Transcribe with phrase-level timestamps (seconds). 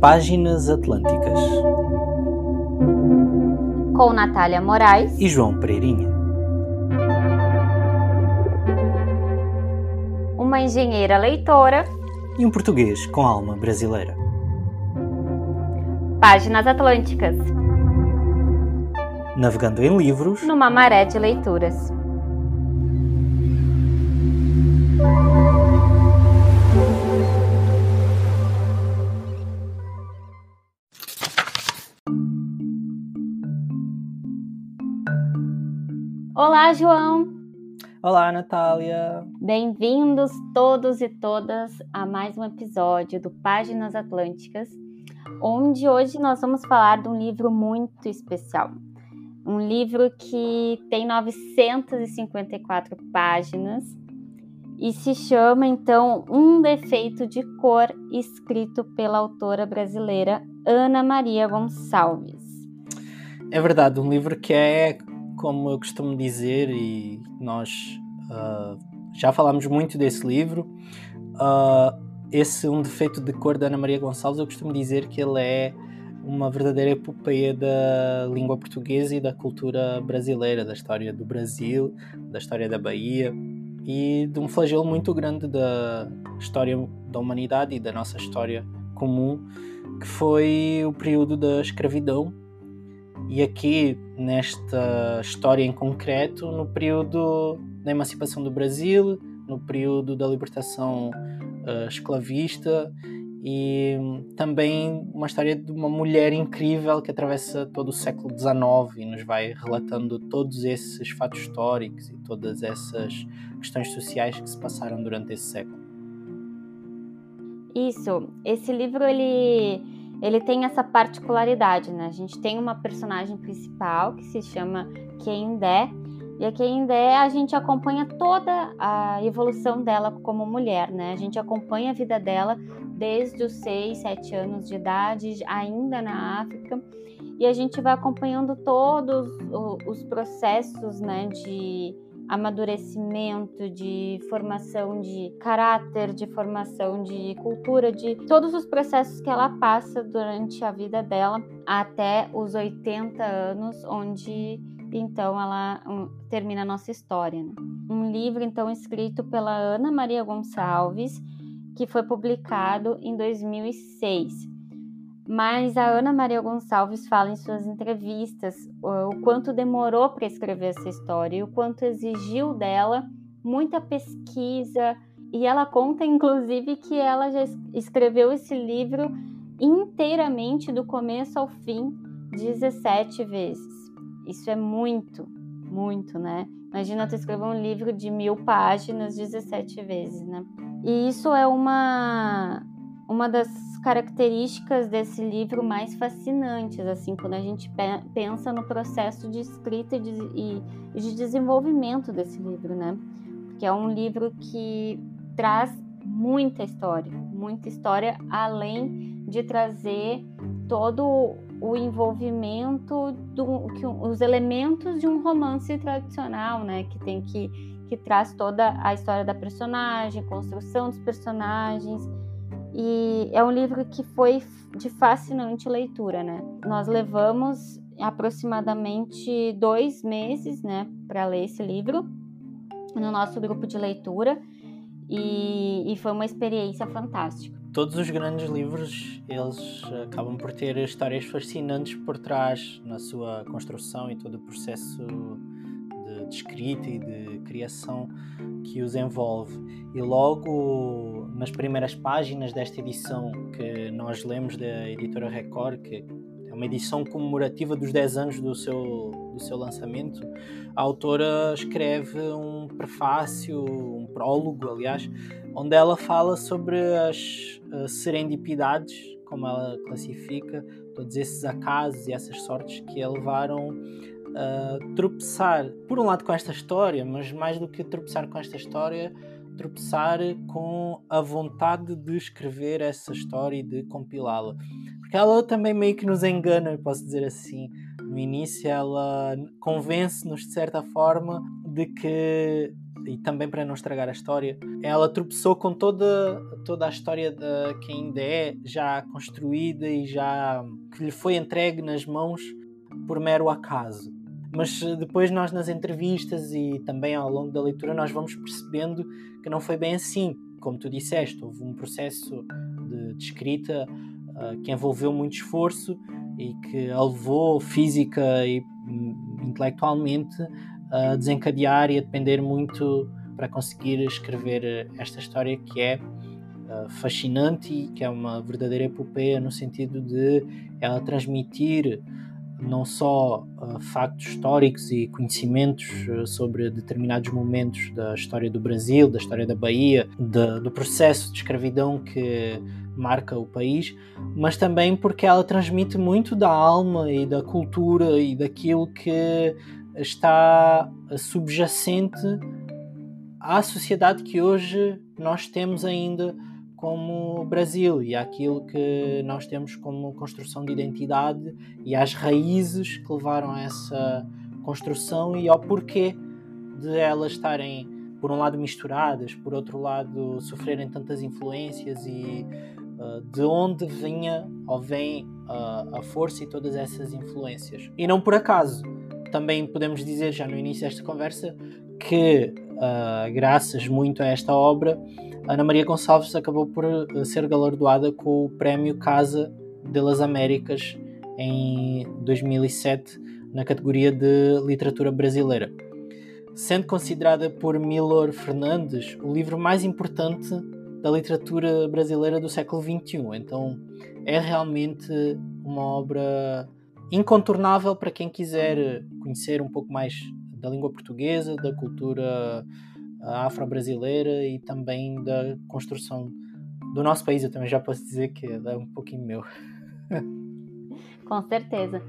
[0.00, 1.38] Páginas Atlânticas.
[3.94, 6.08] Com Natália Moraes e João Pereirinha.
[10.38, 11.84] Uma engenheira leitora
[12.38, 14.16] e um português com alma brasileira.
[16.18, 17.36] Páginas Atlânticas.
[19.36, 21.92] Navegando em livros numa maré de leituras.
[36.80, 37.28] João!
[38.02, 39.22] Olá, Natália!
[39.38, 44.70] Bem-vindos todos e todas a mais um episódio do Páginas Atlânticas,
[45.42, 48.70] onde hoje nós vamos falar de um livro muito especial.
[49.46, 53.84] Um livro que tem 954 páginas
[54.78, 62.42] e se chama então Um Defeito de Cor, escrito pela autora brasileira Ana Maria Gonçalves.
[63.52, 64.96] É verdade, um livro que é
[65.40, 68.78] como eu costumo dizer, e nós uh,
[69.14, 70.68] já falámos muito desse livro,
[71.36, 71.98] uh,
[72.30, 75.72] esse Um Defeito de Cor da Ana Maria Gonçalves, eu costumo dizer que ele é
[76.22, 81.94] uma verdadeira epopeia da língua portuguesa e da cultura brasileira, da história do Brasil,
[82.30, 83.34] da história da Bahia
[83.86, 86.06] e de um flagelo muito grande da
[86.38, 86.76] história
[87.10, 88.62] da humanidade e da nossa história
[88.94, 89.40] comum,
[89.98, 92.30] que foi o período da escravidão
[93.28, 100.26] e aqui, nesta história em concreto, no período da emancipação do Brasil, no período da
[100.26, 102.92] libertação uh, esclavista
[103.42, 103.96] e
[104.36, 109.24] também uma história de uma mulher incrível que atravessa todo o século XIX e nos
[109.24, 113.26] vai relatando todos esses fatos históricos e todas essas
[113.58, 115.80] questões sociais que se passaram durante esse século.
[117.74, 119.80] Isso, esse livro ele
[120.22, 122.06] ele tem essa particularidade, né?
[122.06, 124.88] A gente tem uma personagem principal que se chama
[125.22, 125.90] Kendé,
[126.38, 131.12] e a Kendé a gente acompanha toda a evolução dela como mulher, né?
[131.12, 132.56] A gente acompanha a vida dela
[133.00, 136.82] desde os 6, 7 anos de idade, ainda na África,
[137.38, 139.30] e a gente vai acompanhando todos
[139.86, 141.94] os processos, né, de
[142.30, 149.48] amadurecimento, de formação de caráter, de formação de cultura, de todos os processos que ela
[149.58, 154.60] passa durante a vida dela até os 80 anos, onde
[154.92, 155.82] então ela
[156.28, 157.42] termina a nossa história.
[157.42, 157.52] Né?
[157.90, 161.20] Um livro então escrito pela Ana Maria Gonçalves,
[161.76, 164.32] que foi publicado em 2006.
[165.30, 170.88] Mas a Ana Maria Gonçalves fala em suas entrevistas o quanto demorou para escrever essa
[170.88, 173.08] história e o quanto exigiu dela
[173.40, 174.96] muita pesquisa.
[175.32, 179.08] E ela conta, inclusive, que ela já escreveu esse livro
[179.60, 181.96] inteiramente, do começo ao fim,
[182.32, 183.92] 17 vezes.
[184.26, 185.28] Isso é muito,
[185.70, 186.48] muito, né?
[186.70, 190.44] Imagina tu escrever um livro de mil páginas 17 vezes, né?
[190.84, 192.66] E isso é uma
[193.10, 193.48] uma das
[193.82, 197.68] características desse livro mais fascinantes, assim, quando a gente
[198.14, 200.62] pensa no processo de escrita e de,
[200.94, 202.96] e de desenvolvimento desse livro, né?
[203.48, 205.00] Porque é um livro que
[205.34, 210.24] traz muita história, muita história, além de trazer
[210.68, 217.70] todo o envolvimento do que os elementos de um romance tradicional, né, que tem que
[217.88, 222.08] que traz toda a história da personagem, construção dos personagens,
[222.74, 224.42] e é um livro que foi
[224.76, 226.42] de fascinante leitura, né?
[226.64, 232.08] Nós levamos aproximadamente dois meses, né, para ler esse livro
[232.94, 234.40] no nosso grupo de leitura
[235.08, 237.58] e, e foi uma experiência fantástica.
[237.72, 244.10] Todos os grandes livros eles acabam por ter histórias fascinantes por trás na sua construção
[244.10, 244.98] e todo o processo
[246.30, 248.08] de, escrita e de criação
[248.64, 249.58] que os envolve.
[249.94, 256.04] E logo nas primeiras páginas desta edição que nós lemos da editora Record, que
[256.48, 260.20] é uma edição comemorativa dos 10 anos do seu, do seu lançamento,
[260.74, 265.08] a autora escreve um prefácio, um prólogo, aliás,
[265.54, 268.96] onde ela fala sobre as uh, serendipidades,
[269.26, 273.70] como ela classifica, todos esses acasos e essas sortes que a levaram
[274.94, 279.12] tropeçar, por um lado, com esta história, mas mais do que tropeçar com esta história,
[279.56, 284.54] tropeçar com a vontade de escrever essa história e de compilá-la.
[285.00, 287.68] Porque ela também meio que nos engana, posso dizer assim.
[288.00, 292.72] No início, ela convence-nos de certa forma de que
[293.06, 297.74] e também para não estragar a história, ela tropeçou com toda, toda a história de
[297.80, 300.62] quem ainda é já construída e já
[300.94, 302.40] que lhe foi entregue nas mãos
[303.06, 304.19] por mero acaso.
[304.52, 309.04] Mas depois nós nas entrevistas e também ao longo da leitura nós vamos percebendo
[309.42, 310.36] que não foi bem assim.
[310.60, 312.44] Como tu disseste, houve um processo
[312.88, 315.98] de, de escrita uh, que envolveu muito esforço
[316.38, 320.36] e que a levou física e hum, intelectualmente
[320.90, 326.00] a desencadear e a depender muito para conseguir escrever esta história que é
[326.88, 330.44] fascinante e que é uma verdadeira epopeia no sentido de
[330.80, 332.00] ela transmitir
[332.60, 339.08] não só uh, factos históricos e conhecimentos uh, sobre determinados momentos da história do Brasil,
[339.08, 342.60] da história da Bahia, de, do processo de escravidão que
[342.96, 343.96] marca o país,
[344.36, 349.54] mas também porque ela transmite muito da alma e da cultura e daquilo que
[349.96, 352.20] está subjacente
[353.40, 356.34] à sociedade que hoje nós temos ainda
[356.80, 361.54] como Brasil e àquilo que nós temos como construção de identidade
[361.84, 364.26] e às raízes que levaram a essa
[364.64, 366.16] construção e ao porquê
[366.80, 367.86] de elas estarem,
[368.18, 372.46] por um lado, misturadas, por outro lado, sofrerem tantas influências e
[372.98, 377.90] uh, de onde vinha ou vem uh, a força e todas essas influências.
[377.98, 378.82] E não por acaso,
[379.30, 381.54] também podemos dizer já no início desta conversa
[381.98, 384.98] que, uh, graças muito a esta obra,
[385.50, 389.52] Ana Maria Gonçalves acabou por eh, ser galardoada com o Prémio Casa
[389.84, 390.96] de las Américas
[391.36, 393.20] em 2007
[393.52, 395.68] na categoria de literatura brasileira.
[396.54, 400.50] Sendo considerada por Milor Fernandes o livro mais importante
[401.02, 403.18] da literatura brasileira do século XXI.
[403.34, 403.76] Então
[404.24, 405.10] é realmente
[405.64, 406.68] uma obra
[407.10, 410.14] incontornável para quem quiser conhecer um pouco mais
[410.60, 412.64] da língua portuguesa, da cultura
[413.22, 416.30] afro-brasileira e também da construção
[416.94, 417.42] do nosso país.
[417.42, 419.42] Eu também já posso dizer que é um pouquinho meu.
[421.26, 422.02] Com certeza.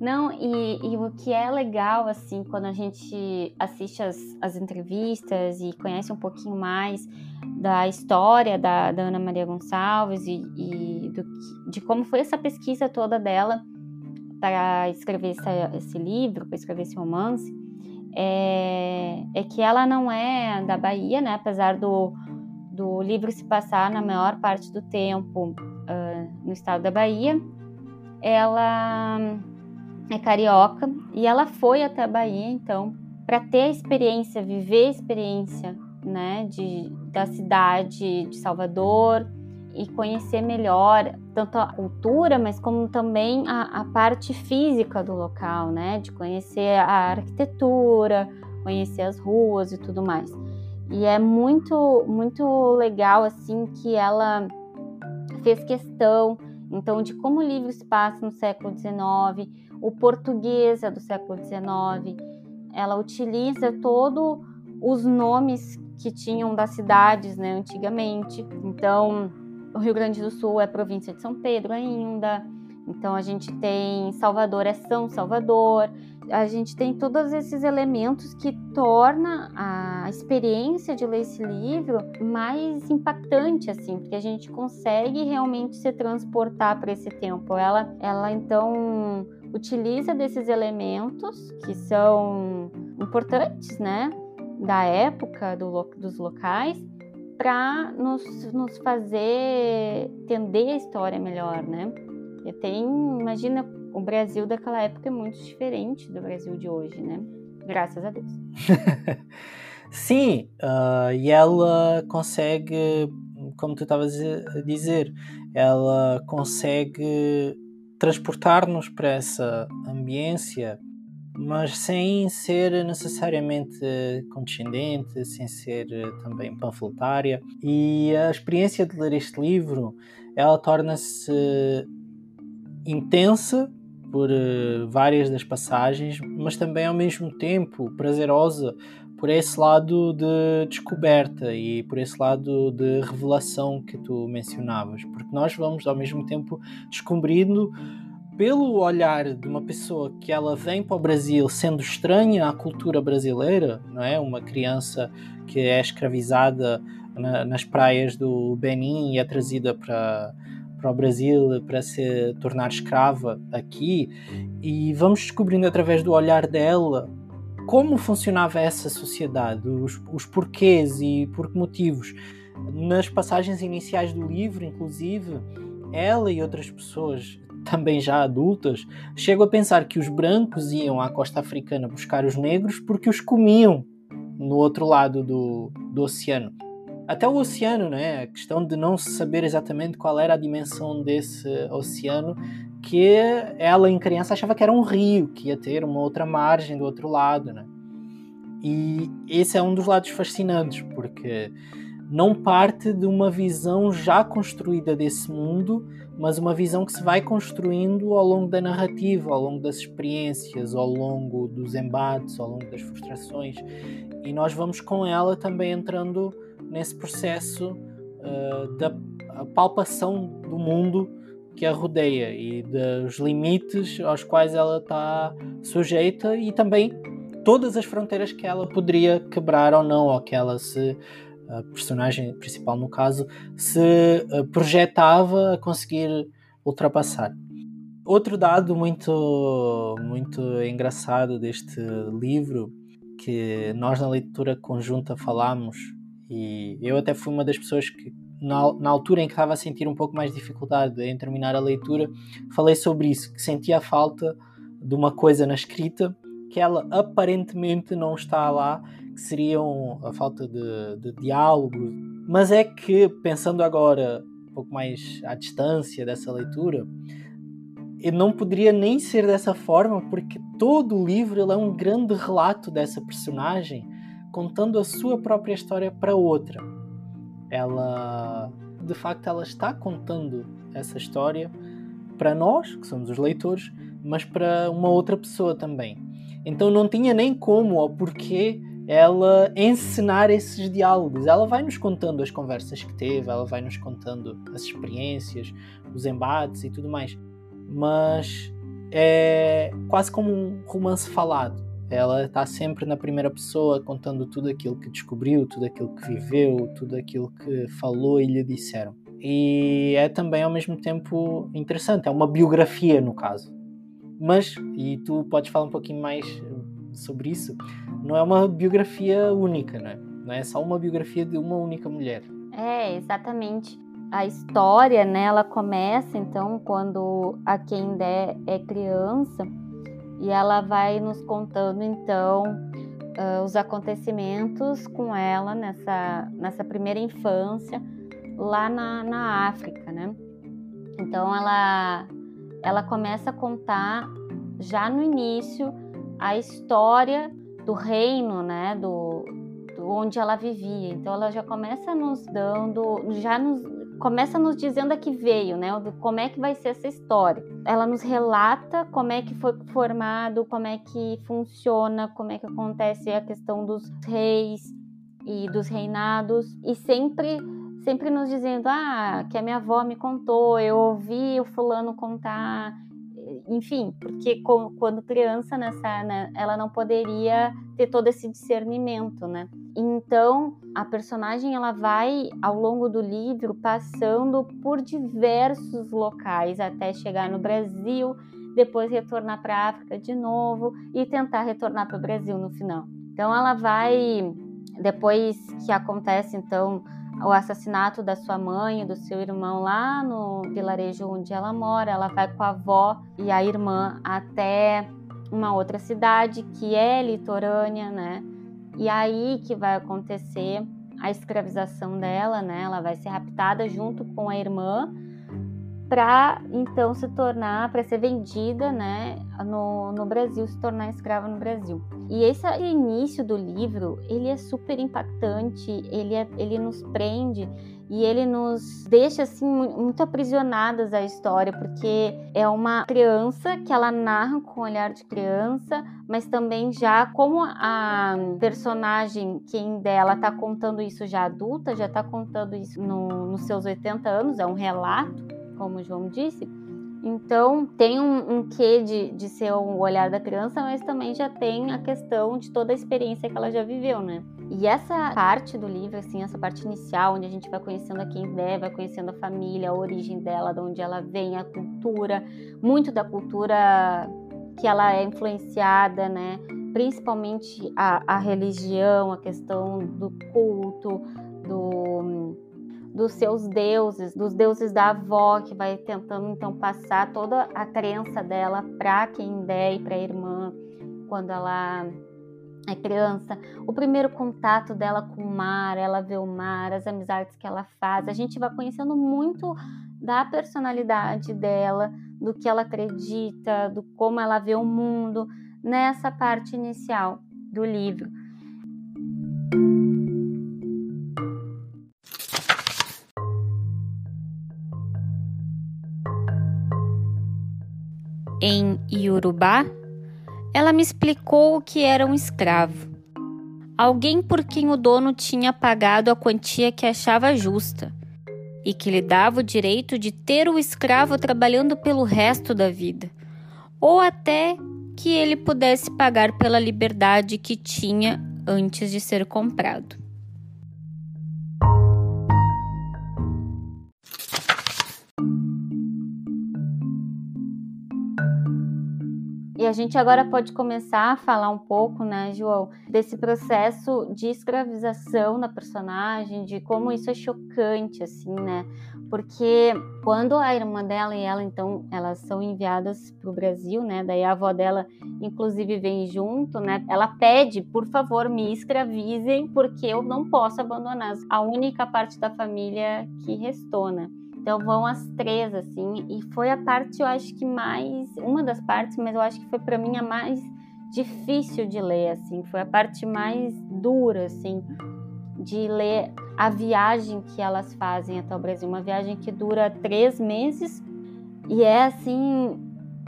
[0.00, 5.60] Não, e, e, o que é legal, assim, quando a gente assiste as, as entrevistas
[5.60, 7.04] e conhece um pouquinho mais
[7.60, 11.24] da história da, da Ana Maria Gonçalves e, e do,
[11.68, 13.60] de como foi essa pesquisa toda dela
[14.40, 17.52] para escrever essa, esse livro, para escrever esse romance,
[18.20, 21.34] é, é, que ela não é da Bahia, né?
[21.34, 22.12] Apesar do,
[22.72, 27.40] do livro se passar na maior parte do tempo uh, no estado da Bahia,
[28.20, 29.20] ela
[30.10, 32.92] é carioca e ela foi até a Bahia, então,
[33.24, 39.30] para ter a experiência, viver a experiência, né, de, da cidade de Salvador,
[39.78, 45.70] e conhecer melhor tanto a cultura, mas como também a, a, parte física do local,
[45.70, 46.00] né?
[46.00, 48.28] De conhecer a arquitetura,
[48.64, 50.30] conhecer as ruas e tudo mais.
[50.90, 54.48] E é muito, muito legal, assim, que ela
[55.44, 56.36] fez questão,
[56.70, 59.48] então, de como o livro se passa no século XIX,
[59.80, 62.16] o português é do século XIX,
[62.74, 64.38] ela utiliza todos
[64.82, 68.46] os nomes que tinham das cidades, né, antigamente.
[68.62, 69.30] Então,
[69.74, 72.44] o Rio Grande do Sul é província de São Pedro ainda.
[72.86, 75.90] Então a gente tem Salvador é São Salvador.
[76.30, 82.90] A gente tem todos esses elementos que torna a experiência de ler esse livro mais
[82.90, 87.56] impactante assim, porque a gente consegue realmente se transportar para esse tempo.
[87.56, 92.70] Ela ela então utiliza desses elementos que são
[93.00, 94.10] importantes, né,
[94.60, 96.78] da época do, dos locais
[97.38, 101.90] para nos, nos fazer entender a história melhor, né?
[102.44, 103.64] E tem, imagina,
[103.94, 107.20] o Brasil daquela época é muito diferente do Brasil de hoje, né?
[107.64, 108.30] Graças a Deus.
[109.90, 113.08] Sim, uh, e ela consegue,
[113.56, 115.12] como tu estavas a dizer,
[115.54, 117.56] ela consegue
[117.98, 120.78] transportar-nos para essa ambiência
[121.38, 123.78] mas sem ser necessariamente
[124.32, 127.40] condescendente, sem ser eh, também panfletária.
[127.62, 129.94] E a experiência de ler este livro,
[130.34, 131.32] ela torna-se
[132.84, 133.72] intensa
[134.10, 138.74] por eh, várias das passagens, mas também ao mesmo tempo prazerosa
[139.16, 145.32] por esse lado de descoberta e por esse lado de revelação que tu mencionavas, porque
[145.32, 147.70] nós vamos ao mesmo tempo descobrindo
[148.38, 153.02] pelo olhar de uma pessoa que ela vem para o Brasil sendo estranha à cultura
[153.02, 154.18] brasileira, não é?
[154.20, 155.10] Uma criança
[155.44, 156.80] que é escravizada
[157.16, 160.32] na, nas praias do Benin e é trazida para
[160.78, 164.08] para o Brasil para se tornar escrava aqui
[164.62, 167.10] e vamos descobrindo através do olhar dela
[167.66, 172.14] como funcionava essa sociedade, os, os porquês e por que motivos.
[172.72, 175.40] Nas passagens iniciais do livro, inclusive,
[175.92, 178.86] ela e outras pessoas, também já adultas,
[179.16, 183.20] chegam a pensar que os brancos iam à costa africana buscar os negros porque os
[183.20, 183.84] comiam
[184.38, 186.52] no outro lado do, do oceano.
[187.06, 188.22] Até o oceano, né?
[188.22, 192.36] a questão de não saber exatamente qual era a dimensão desse oceano,
[192.82, 193.06] que
[193.58, 196.84] ela em criança achava que era um rio, que ia ter uma outra margem do
[196.84, 197.52] outro lado.
[197.52, 197.64] Né?
[198.62, 201.50] E esse é um dos lados fascinantes, porque
[202.10, 205.86] não parte de uma visão já construída desse mundo,
[206.18, 210.74] mas uma visão que se vai construindo ao longo da narrativa, ao longo das experiências,
[210.74, 213.56] ao longo dos embates, ao longo das frustrações.
[214.24, 216.34] E nós vamos com ela também entrando
[216.70, 218.94] nesse processo uh, da
[219.54, 221.08] palpação do mundo
[221.54, 226.92] que a rodeia e dos limites aos quais ela está sujeita e também
[227.44, 230.96] todas as fronteiras que ela poderia quebrar ou não, ou que ela se
[231.48, 233.26] a personagem principal no caso,
[233.56, 236.28] se eh, projetava a conseguir
[236.64, 237.32] ultrapassar.
[238.04, 241.80] Outro dado muito, muito engraçado deste
[242.18, 242.72] livro,
[243.18, 245.76] que nós na leitura conjunta falámos,
[246.30, 249.56] e eu até fui uma das pessoas que, na, na altura em que estava a
[249.56, 252.08] sentir um pouco mais de dificuldade em terminar a leitura,
[252.54, 254.36] falei sobre isso, que sentia a falta
[254.80, 256.16] de uma coisa na escrita
[256.50, 258.82] que ela aparentemente não está lá
[259.18, 261.76] que seriam a falta de, de diálogo,
[262.28, 266.86] mas é que, pensando agora um pouco mais à distância dessa leitura,
[268.12, 273.00] não poderia nem ser dessa forma, porque todo o livro é um grande relato dessa
[273.00, 273.84] personagem
[274.30, 276.62] contando a sua própria história para outra.
[277.50, 281.50] Ela, de facto, ela está contando essa história
[282.16, 283.72] para nós, que somos os leitores,
[284.04, 285.98] mas para uma outra pessoa também.
[286.44, 291.26] Então não tinha nem como ou porquê ela encenar esses diálogos.
[291.26, 295.52] Ela vai nos contando as conversas que teve, ela vai nos contando as experiências,
[295.94, 297.16] os embates e tudo mais.
[297.68, 298.50] Mas
[298.90, 301.62] é quase como um romance falado.
[301.90, 306.72] Ela está sempre na primeira pessoa contando tudo aquilo que descobriu, tudo aquilo que viveu,
[306.74, 308.94] tudo aquilo que falou e lhe disseram.
[309.20, 313.52] E é também ao mesmo tempo interessante, é uma biografia no caso.
[314.20, 316.24] Mas, e tu podes falar um pouquinho mais
[316.98, 317.56] sobre isso,
[318.02, 319.96] não é uma biografia única, não é?
[319.96, 322.22] Não é só uma biografia de uma única mulher.
[322.52, 323.78] É, exatamente.
[324.10, 329.46] A história, né, ela começa então quando a Kendé é criança
[330.20, 337.82] e ela vai nos contando então uh, os acontecimentos com ela nessa, nessa primeira infância
[338.36, 340.14] lá na, na África, né?
[341.00, 342.08] Então ela,
[342.62, 344.08] ela começa a contar
[344.58, 345.72] já no início
[346.18, 347.30] a história
[347.64, 349.24] do reino, né, do,
[349.76, 350.90] do, onde ela vivia.
[350.90, 353.62] Então ela já começa nos dando, já nos
[353.98, 355.68] começa nos dizendo a que veio, né,
[356.00, 357.44] como é que vai ser essa história.
[357.64, 362.46] Ela nos relata como é que foi formado, como é que funciona, como é que
[362.46, 364.62] acontece a questão dos reis
[365.26, 367.38] e dos reinados e sempre
[367.82, 372.74] sempre nos dizendo ah que a minha avó me contou, eu ouvi o fulano contar
[373.48, 374.42] enfim, porque
[374.78, 379.48] quando criança nessa, né, ela não poderia ter todo esse discernimento, né?
[379.76, 387.30] Então, a personagem ela vai ao longo do livro passando por diversos locais até chegar
[387.30, 388.16] no Brasil,
[388.54, 392.86] depois retornar para a África de novo e tentar retornar para o Brasil no final.
[393.12, 394.34] Então, ela vai
[394.80, 396.84] depois que acontece então
[397.22, 401.90] o assassinato da sua mãe e do seu irmão lá no vilarejo onde ela mora.
[401.90, 404.88] Ela vai com a avó e a irmã até
[405.30, 408.22] uma outra cidade que é litorânea, né?
[408.76, 410.64] E aí que vai acontecer
[411.00, 412.62] a escravização dela, né?
[412.62, 414.92] Ela vai ser raptada junto com a irmã
[415.88, 421.38] para então se tornar, para ser vendida, né, no, no Brasil, se tornar escrava no
[421.38, 421.82] Brasil.
[422.10, 427.48] E esse início do livro, ele é super impactante, ele, é, ele nos prende
[427.90, 433.90] e ele nos deixa assim muito aprisionadas à história, porque é uma criança que ela
[433.90, 440.30] narra com o olhar de criança, mas também já como a personagem quem dela está
[440.30, 444.54] contando isso já adulta, já está contando isso no, nos seus 80 anos, é um
[444.54, 446.48] relato como o João disse.
[447.02, 451.28] Então, tem um, um quê de, de ser o olhar da criança, mas também já
[451.28, 454.22] tem a questão de toda a experiência que ela já viveu, né?
[454.50, 458.06] E essa parte do livro, assim, essa parte inicial, onde a gente vai conhecendo a
[458.06, 462.24] quem der, vai conhecendo a família, a origem dela, de onde ela vem, a cultura,
[462.62, 464.10] muito da cultura
[464.58, 466.38] que ela é influenciada, né?
[466.72, 471.02] principalmente a, a religião, a questão do culto,
[471.46, 472.36] do,
[472.94, 478.22] dos seus deuses, dos deuses da avó, que vai tentando então passar toda a crença
[478.22, 480.52] dela para quem der e para a irmã
[481.08, 481.86] quando ela
[482.68, 487.34] é criança, o primeiro contato dela com o mar, ela vê o mar, as amizades
[487.36, 489.54] que ela faz, a gente vai conhecendo muito
[490.00, 491.90] da personalidade dela,
[492.20, 495.26] do que ela acredita, do como ela vê o mundo
[495.62, 497.20] nessa parte inicial
[497.52, 498.10] do livro.
[508.40, 509.66] Em Iorubá,
[510.54, 512.88] ela me explicou o que era um escravo.
[513.76, 517.92] Alguém por quem o dono tinha pagado a quantia que achava justa
[518.64, 523.10] e que lhe dava o direito de ter o escravo trabalhando pelo resto da vida,
[523.80, 524.56] ou até
[524.96, 529.96] que ele pudesse pagar pela liberdade que tinha antes de ser comprado.
[539.68, 545.38] A gente agora pode começar a falar um pouco, né, João, desse processo de escravização
[545.38, 548.64] da personagem, de como isso é chocante, assim, né?
[549.10, 554.02] Porque quando a irmã dela e ela, então, elas são enviadas para o Brasil, né?
[554.02, 554.86] Daí a avó dela,
[555.20, 556.84] inclusive, vem junto, né?
[556.88, 562.30] Ela pede, por favor, me escravizem, porque eu não posso abandonar a única parte da
[562.30, 564.08] família que restou, né?
[564.48, 568.08] Então vão as três, assim, e foi a parte, eu acho que mais.
[568.16, 570.40] Uma das partes, mas eu acho que foi para mim a mais
[570.90, 574.64] difícil de ler, assim, foi a parte mais dura, assim,
[575.38, 578.66] de ler a viagem que elas fazem até o Brasil.
[578.66, 580.82] Uma viagem que dura três meses
[581.46, 582.58] e é, assim,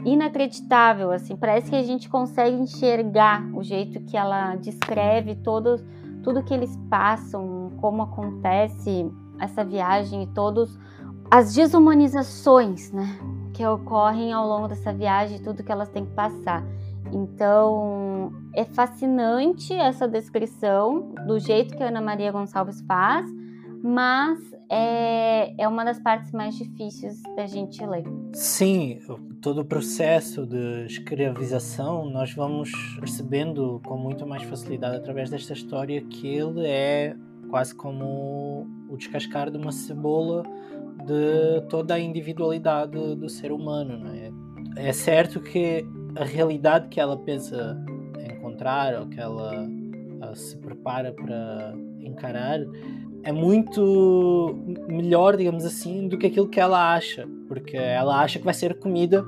[0.05, 5.83] inacreditável, assim, parece que a gente consegue enxergar o jeito que ela descreve todo,
[6.21, 10.77] tudo que eles passam, como acontece essa viagem e todos
[11.31, 13.17] as desumanizações, né,
[13.53, 16.61] que ocorrem ao longo dessa viagem, tudo que elas têm que passar.
[17.13, 23.25] Então, é fascinante essa descrição do jeito que a Ana Maria Gonçalves faz,
[23.81, 24.39] mas
[24.69, 28.03] é, é uma das partes mais difíceis da gente ler.
[28.33, 28.99] Sim,
[29.41, 36.01] todo o processo de escravização nós vamos percebendo com muito mais facilidade através desta história
[36.01, 37.15] que ele é
[37.49, 40.43] quase como o descascar de uma cebola
[41.05, 43.97] de toda a individualidade do ser humano.
[43.97, 44.31] Não é?
[44.89, 45.85] é certo que
[46.15, 47.77] a realidade que ela pensa
[48.29, 49.67] encontrar ou que ela
[50.35, 52.59] se prepara para encarar
[53.23, 54.55] é muito
[54.87, 58.79] melhor, digamos assim, do que aquilo que ela acha, porque ela acha que vai ser
[58.79, 59.25] comida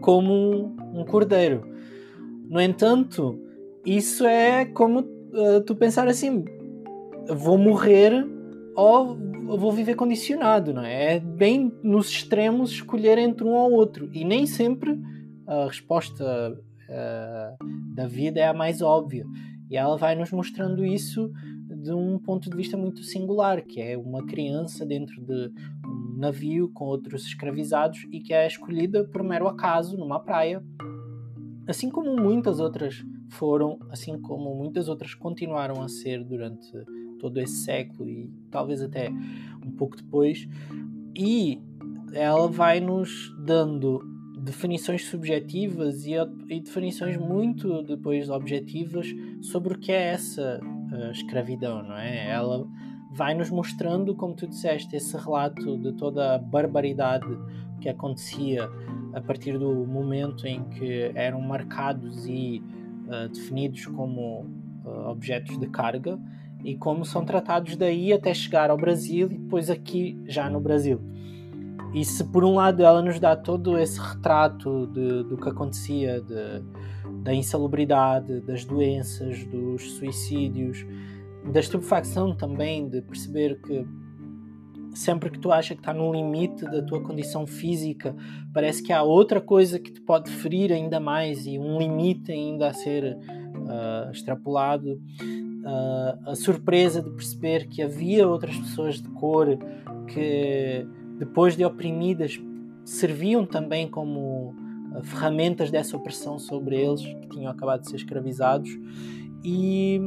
[0.00, 1.62] como um cordeiro.
[2.48, 3.38] No entanto,
[3.84, 6.44] isso é como uh, tu pensar assim:
[7.28, 8.26] vou morrer
[8.74, 9.16] ou
[9.50, 11.16] eu vou viver condicionado, não é?
[11.16, 14.08] É bem nos extremos escolher entre um ou outro.
[14.12, 14.96] E nem sempre
[15.46, 19.26] a resposta uh, da vida é a mais óbvia.
[19.68, 21.32] E ela vai nos mostrando isso
[21.68, 25.50] de um ponto de vista muito singular, que é uma criança dentro de
[25.84, 30.62] um navio com outros escravizados e que é escolhida por mero acaso numa praia,
[31.66, 36.70] assim como muitas outras foram, assim como muitas outras continuaram a ser durante
[37.20, 39.10] todo esse século e talvez até
[39.64, 40.48] um pouco depois,
[41.16, 41.60] e
[42.12, 44.00] ela vai nos dando
[44.38, 46.12] definições subjetivas e,
[46.48, 49.06] e definições muito depois objetivas
[49.42, 52.30] sobre o que é essa uh, escravidão, não é?
[52.30, 52.66] Ela
[53.12, 57.26] vai nos mostrando, como tu disseste, esse relato de toda a barbaridade
[57.80, 58.68] que acontecia
[59.12, 62.62] a partir do momento em que eram marcados e
[63.06, 64.46] uh, definidos como
[64.84, 66.18] uh, objetos de carga
[66.64, 71.00] e como são tratados daí até chegar ao Brasil e depois aqui já no Brasil.
[71.92, 76.20] E se por um lado ela nos dá todo esse retrato de, do que acontecia,
[76.20, 76.62] de,
[77.22, 80.86] da insalubridade, das doenças, dos suicídios,
[81.52, 83.84] da estupefacção também, de perceber que
[84.94, 88.14] sempre que tu achas que está no limite da tua condição física,
[88.52, 92.68] parece que há outra coisa que te pode ferir ainda mais e um limite ainda
[92.68, 93.16] a ser
[93.70, 99.58] uh, extrapolado uh, a surpresa de perceber que havia outras pessoas de cor
[100.08, 100.86] que,
[101.18, 102.40] depois de oprimidas,
[102.84, 104.54] serviam também como
[104.92, 108.70] uh, ferramentas dessa opressão sobre eles, que tinham acabado de ser escravizados,
[109.42, 110.00] e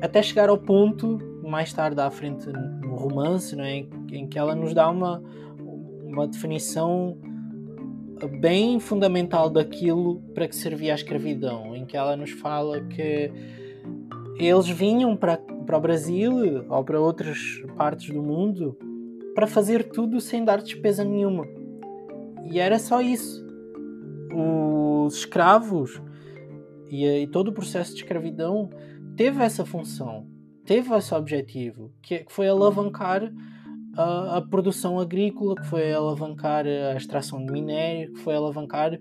[0.00, 4.54] até chegar ao ponto, mais tarde à frente no romance, é, em, em que ela
[4.54, 5.22] nos dá uma,
[6.04, 7.16] uma definição
[8.40, 13.30] bem fundamental daquilo para que servia a escravidão, em que ela nos fala que
[14.38, 17.38] eles vinham para, para o Brasil ou para outras
[17.76, 18.76] partes do mundo
[19.34, 21.46] para fazer tudo sem dar despesa nenhuma.
[22.50, 23.44] E era só isso.
[24.34, 26.00] Os escravos
[26.88, 28.70] e, e todo o processo de escravidão
[29.16, 30.26] teve essa função,
[30.64, 33.32] teve esse objetivo, que foi alavancar
[33.96, 38.98] a, a, produção agrícola, que foi alavancar a extração de minério, que foi alavancar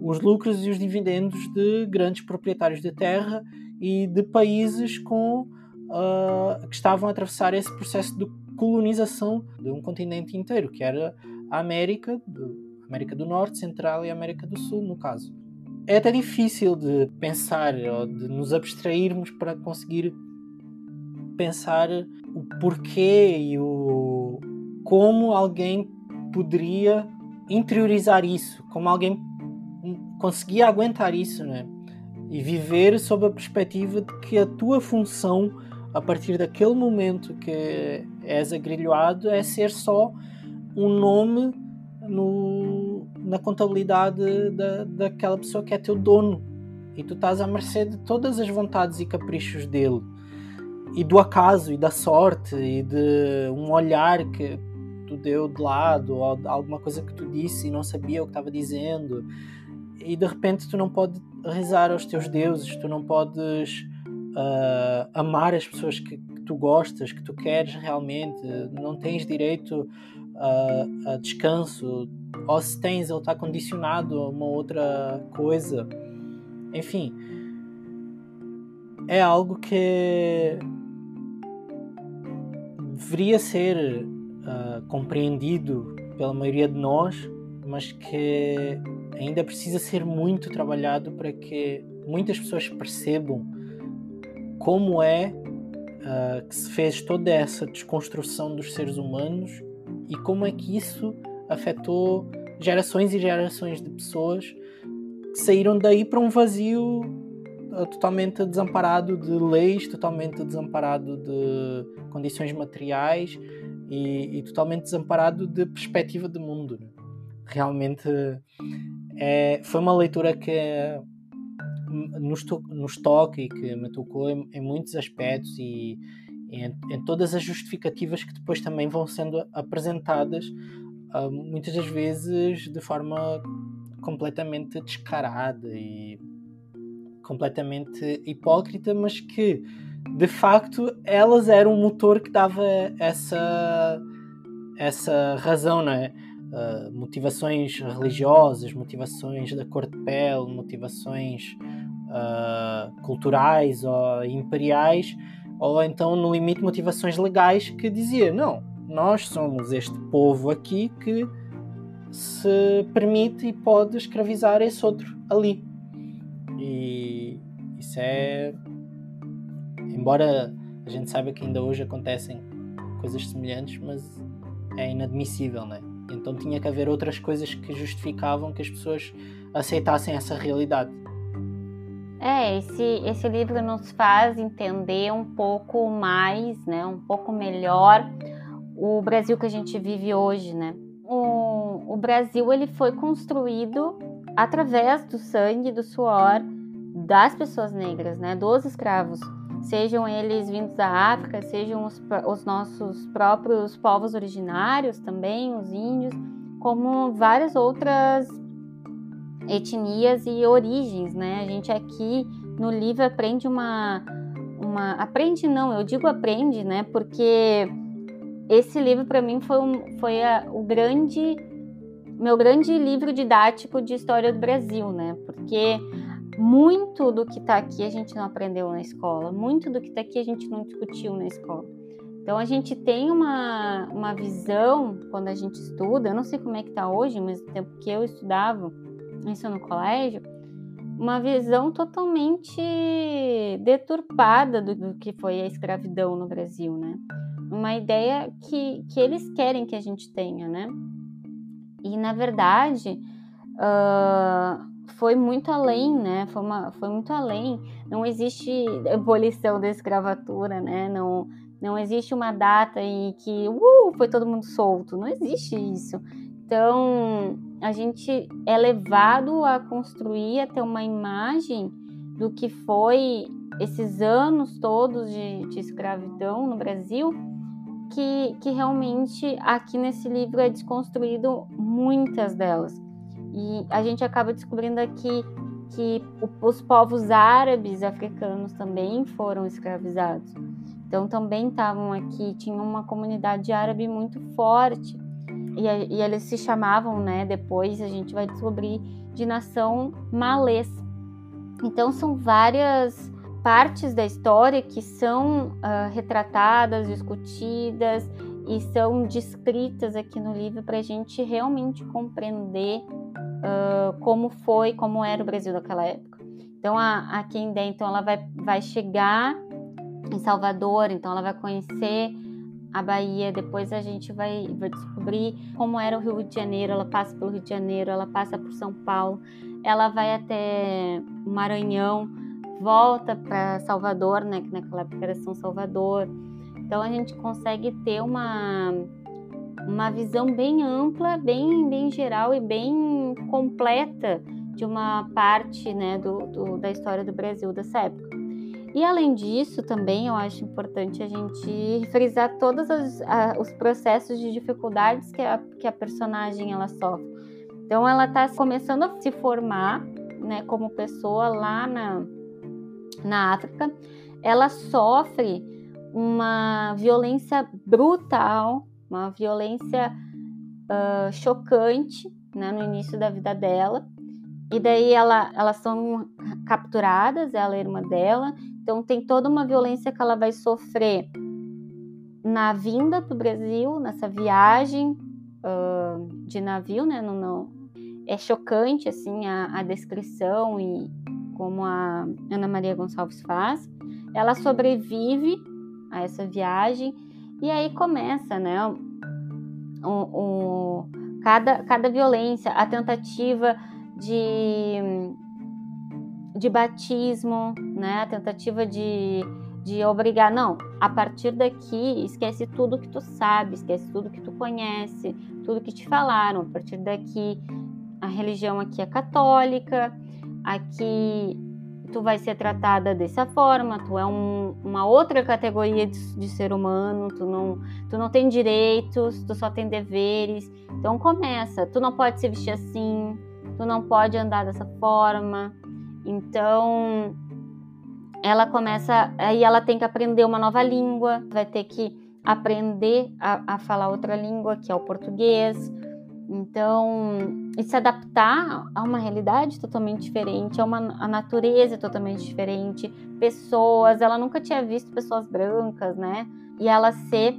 [0.00, 3.42] os lucros e os dividendos de grandes proprietários de terra
[3.80, 9.80] e de países com, uh, que estavam a atravessar esse processo de colonização de um
[9.80, 11.14] continente inteiro, que era
[11.50, 15.32] a América, do, América do Norte, Central e América do Sul, no caso.
[15.86, 20.12] É até difícil de pensar ou de nos abstrairmos para conseguir
[21.36, 21.88] pensar
[22.34, 23.87] o porquê e o
[24.88, 25.84] como alguém
[26.32, 27.06] poderia
[27.46, 29.22] interiorizar isso, como alguém
[30.18, 31.66] conseguia aguentar isso, né?
[32.30, 35.52] E viver sob a perspectiva de que a tua função
[35.92, 40.10] a partir daquele momento que és agrilhoado é ser só
[40.74, 41.52] um nome
[42.08, 46.42] no, na contabilidade da, daquela pessoa que é teu dono
[46.96, 50.00] e tu estás à mercê de todas as vontades e caprichos dele
[50.96, 54.58] e do acaso e da sorte e de um olhar que
[55.08, 58.30] tu deu de lado ou alguma coisa que tu disse e não sabia o que
[58.30, 59.24] estava dizendo
[60.00, 65.54] e de repente tu não podes rezar aos teus deuses, tu não podes uh, amar
[65.54, 68.40] as pessoas que, que, tu gostas, que tu queres realmente,
[68.72, 69.88] não tens direito
[70.34, 72.08] uh, a descanso,
[72.46, 75.86] ou se tens, ele está condicionado a uma outra coisa.
[76.72, 77.14] Enfim,
[79.08, 80.58] é algo que
[82.94, 84.06] deveria ser
[84.48, 87.30] uh, compreendido pela maioria de nós,
[87.66, 88.78] mas que
[89.14, 93.46] ainda precisa ser muito trabalhado para que muitas pessoas percebam
[94.58, 99.62] como é uh, que se fez toda essa desconstrução dos seres humanos
[100.08, 101.14] e como é que isso
[101.48, 102.26] afetou
[102.58, 104.44] gerações e gerações de pessoas
[105.32, 107.00] que saíram daí para um vazio
[107.72, 113.38] uh, totalmente desamparado de leis, totalmente desamparado de condições materiais
[113.88, 116.78] e, e totalmente desamparado de perspectiva de mundo.
[116.78, 116.88] Né?
[117.46, 118.08] Realmente
[119.16, 120.52] é, foi uma leitura que
[122.20, 125.98] nos, to nos toca e que me tocou em, em muitos aspectos e,
[126.50, 130.46] em, em, todas as justificativas que depois também vão sendo apresentadas,
[131.14, 133.42] uh, muitas das vezes de forma
[134.00, 136.18] completamente descarada e
[137.28, 139.62] completamente hipócrita, mas que
[140.16, 142.64] de facto elas eram o motor que dava
[142.98, 144.00] essa
[144.78, 145.92] essa razão, não?
[146.48, 151.54] Uh, motivações religiosas, motivações da cor de pele, motivações
[152.08, 155.14] uh, culturais ou imperiais,
[155.60, 161.28] ou então, no limite, motivações legais que dizia: não, nós somos este povo aqui que
[162.10, 165.67] se permite e pode escravizar esse outro ali.
[166.58, 167.40] E
[167.78, 168.52] isso é.
[169.78, 170.52] Embora
[170.84, 172.42] a gente saiba que ainda hoje acontecem
[173.00, 174.22] coisas semelhantes, mas
[174.76, 175.80] é inadmissível, né?
[176.10, 179.12] Então tinha que haver outras coisas que justificavam que as pessoas
[179.54, 180.90] aceitassem essa realidade.
[182.20, 188.10] É, esse, esse livro nos faz entender um pouco mais, né, um pouco melhor
[188.76, 190.74] o Brasil que a gente vive hoje, né?
[191.04, 193.98] O, o Brasil ele foi construído
[194.38, 196.40] através do sangue, do suor
[196.94, 199.18] das pessoas negras, né, dos escravos,
[199.62, 206.14] sejam eles vindos da África, sejam os, os nossos próprios povos originários também, os índios,
[206.60, 208.28] como várias outras
[209.48, 211.40] etnias e origens, né?
[211.40, 212.24] A gente aqui
[212.60, 214.04] no livro aprende uma,
[214.64, 216.84] uma aprende não, eu digo aprende, né?
[216.84, 217.68] Porque
[218.48, 221.47] esse livro para mim foi, um, foi a, o grande
[222.18, 225.16] meu grande livro didático de história do Brasil, né?
[225.24, 225.78] Porque
[226.36, 230.00] muito do que está aqui a gente não aprendeu na escola, muito do que está
[230.00, 231.64] aqui a gente não discutiu na escola.
[232.20, 236.56] Então a gente tem uma, uma visão quando a gente estuda, eu não sei como
[236.56, 238.72] é que está hoje, mas no tempo que eu estudava,
[239.26, 240.20] isso no colégio,
[240.98, 242.60] uma visão totalmente
[243.60, 246.96] deturpada do, do, que foi a escravidão no Brasil, né?
[247.50, 250.68] Uma ideia que, que eles querem que a gente tenha, né?
[251.82, 253.00] E na verdade
[253.54, 256.26] uh, foi muito além, né?
[256.32, 257.60] Foi, uma, foi muito além.
[257.90, 260.88] Não existe abolição da escravatura, né?
[260.88, 261.28] Não,
[261.60, 264.96] não existe uma data em que uh, foi todo mundo solto.
[264.96, 266.00] Não existe isso
[266.44, 271.70] Então, a gente é levado a construir, a ter uma imagem
[272.18, 273.26] do que foi
[273.60, 277.12] esses anos todos de, de escravidão no Brasil,
[277.90, 282.74] que, que realmente aqui nesse livro é desconstruído muitas delas.
[283.32, 285.24] E a gente acaba descobrindo aqui
[285.74, 286.02] que
[286.40, 290.32] os povos árabes africanos também foram escravizados.
[290.86, 294.98] Então também estavam aqui, tinha uma comunidade árabe muito forte.
[295.56, 298.80] E, e, eles se chamavam, né, depois a gente vai descobrir,
[299.12, 300.68] de nação malês.
[301.62, 303.12] Então são várias
[303.48, 308.06] partes da história que são uh, retratadas, discutidas
[308.46, 315.02] e são descritas aqui no livro para a gente realmente compreender uh, como foi, como
[315.02, 316.18] era o Brasil naquela época.
[316.58, 319.34] Então a, a Kendé, então ela vai, vai chegar
[320.12, 322.14] em Salvador, então ela vai conhecer
[322.70, 326.84] a Bahia, depois a gente vai, vai descobrir como era o Rio de Janeiro, ela
[326.84, 329.22] passa pelo Rio de Janeiro, ela passa por São Paulo,
[329.64, 332.27] ela vai até Maranhão,
[332.60, 336.08] volta para Salvador, né, que naquela época era São Salvador.
[336.56, 338.72] Então a gente consegue ter uma
[339.66, 344.22] uma visão bem ampla, bem bem geral e bem completa
[344.54, 348.08] de uma parte, né, do, do da história do Brasil dessa época.
[348.74, 354.18] E além disso, também eu acho importante a gente frisar todos os, a, os processos
[354.18, 357.06] de dificuldades que a, que a personagem ela sofre.
[357.64, 359.80] Então ela está começando a se formar,
[360.20, 362.04] né, como pessoa lá na,
[363.04, 363.72] na África.
[364.22, 365.44] Ela sofre
[365.92, 369.92] uma violência brutal, uma violência
[370.70, 373.86] uh, chocante, né, no início da vida dela.
[374.52, 376.08] E daí ela, elas são
[376.46, 381.10] capturadas, ela e a irmã dela, então tem toda uma violência que ela vai sofrer
[382.24, 384.96] na vinda para o Brasil, nessa viagem
[385.44, 387.00] uh, de navio, né?
[387.02, 387.58] No, no,
[388.06, 390.90] é chocante assim a, a descrição e
[391.38, 393.70] como a Ana Maria Gonçalves faz.
[394.12, 395.40] Ela sobrevive
[395.90, 396.92] a essa viagem
[397.40, 398.66] e aí começa, né?
[399.84, 400.88] O, o,
[401.22, 403.56] cada, cada violência, a tentativa
[403.96, 404.82] de
[406.38, 408.02] de batismo, né?
[408.02, 409.20] A tentativa de,
[409.64, 414.30] de obrigar, não, a partir daqui esquece tudo que tu sabe, esquece tudo que tu
[414.32, 415.12] conhece,
[415.44, 416.42] tudo que te falaram.
[416.42, 417.40] A partir daqui
[418.00, 419.92] a religião aqui é católica,
[420.44, 421.36] aqui
[421.92, 426.52] tu vai ser tratada dessa forma, tu é um, uma outra categoria de, de, ser
[426.52, 430.50] humano, tu não, tu não tem direitos, tu só tem deveres.
[430.78, 433.18] Então começa, tu não pode se vestir assim,
[433.56, 435.54] tu não pode andar dessa forma,
[436.08, 437.14] então,
[438.22, 443.54] ela começa, aí ela tem que aprender uma nova língua, vai ter que aprender a,
[443.54, 445.70] a falar outra língua, que é o português.
[446.28, 452.88] Então, e se adaptar a uma realidade totalmente diferente, a uma a natureza totalmente diferente,
[453.18, 456.26] pessoas, ela nunca tinha visto pessoas brancas, né?
[456.60, 457.34] E ela ser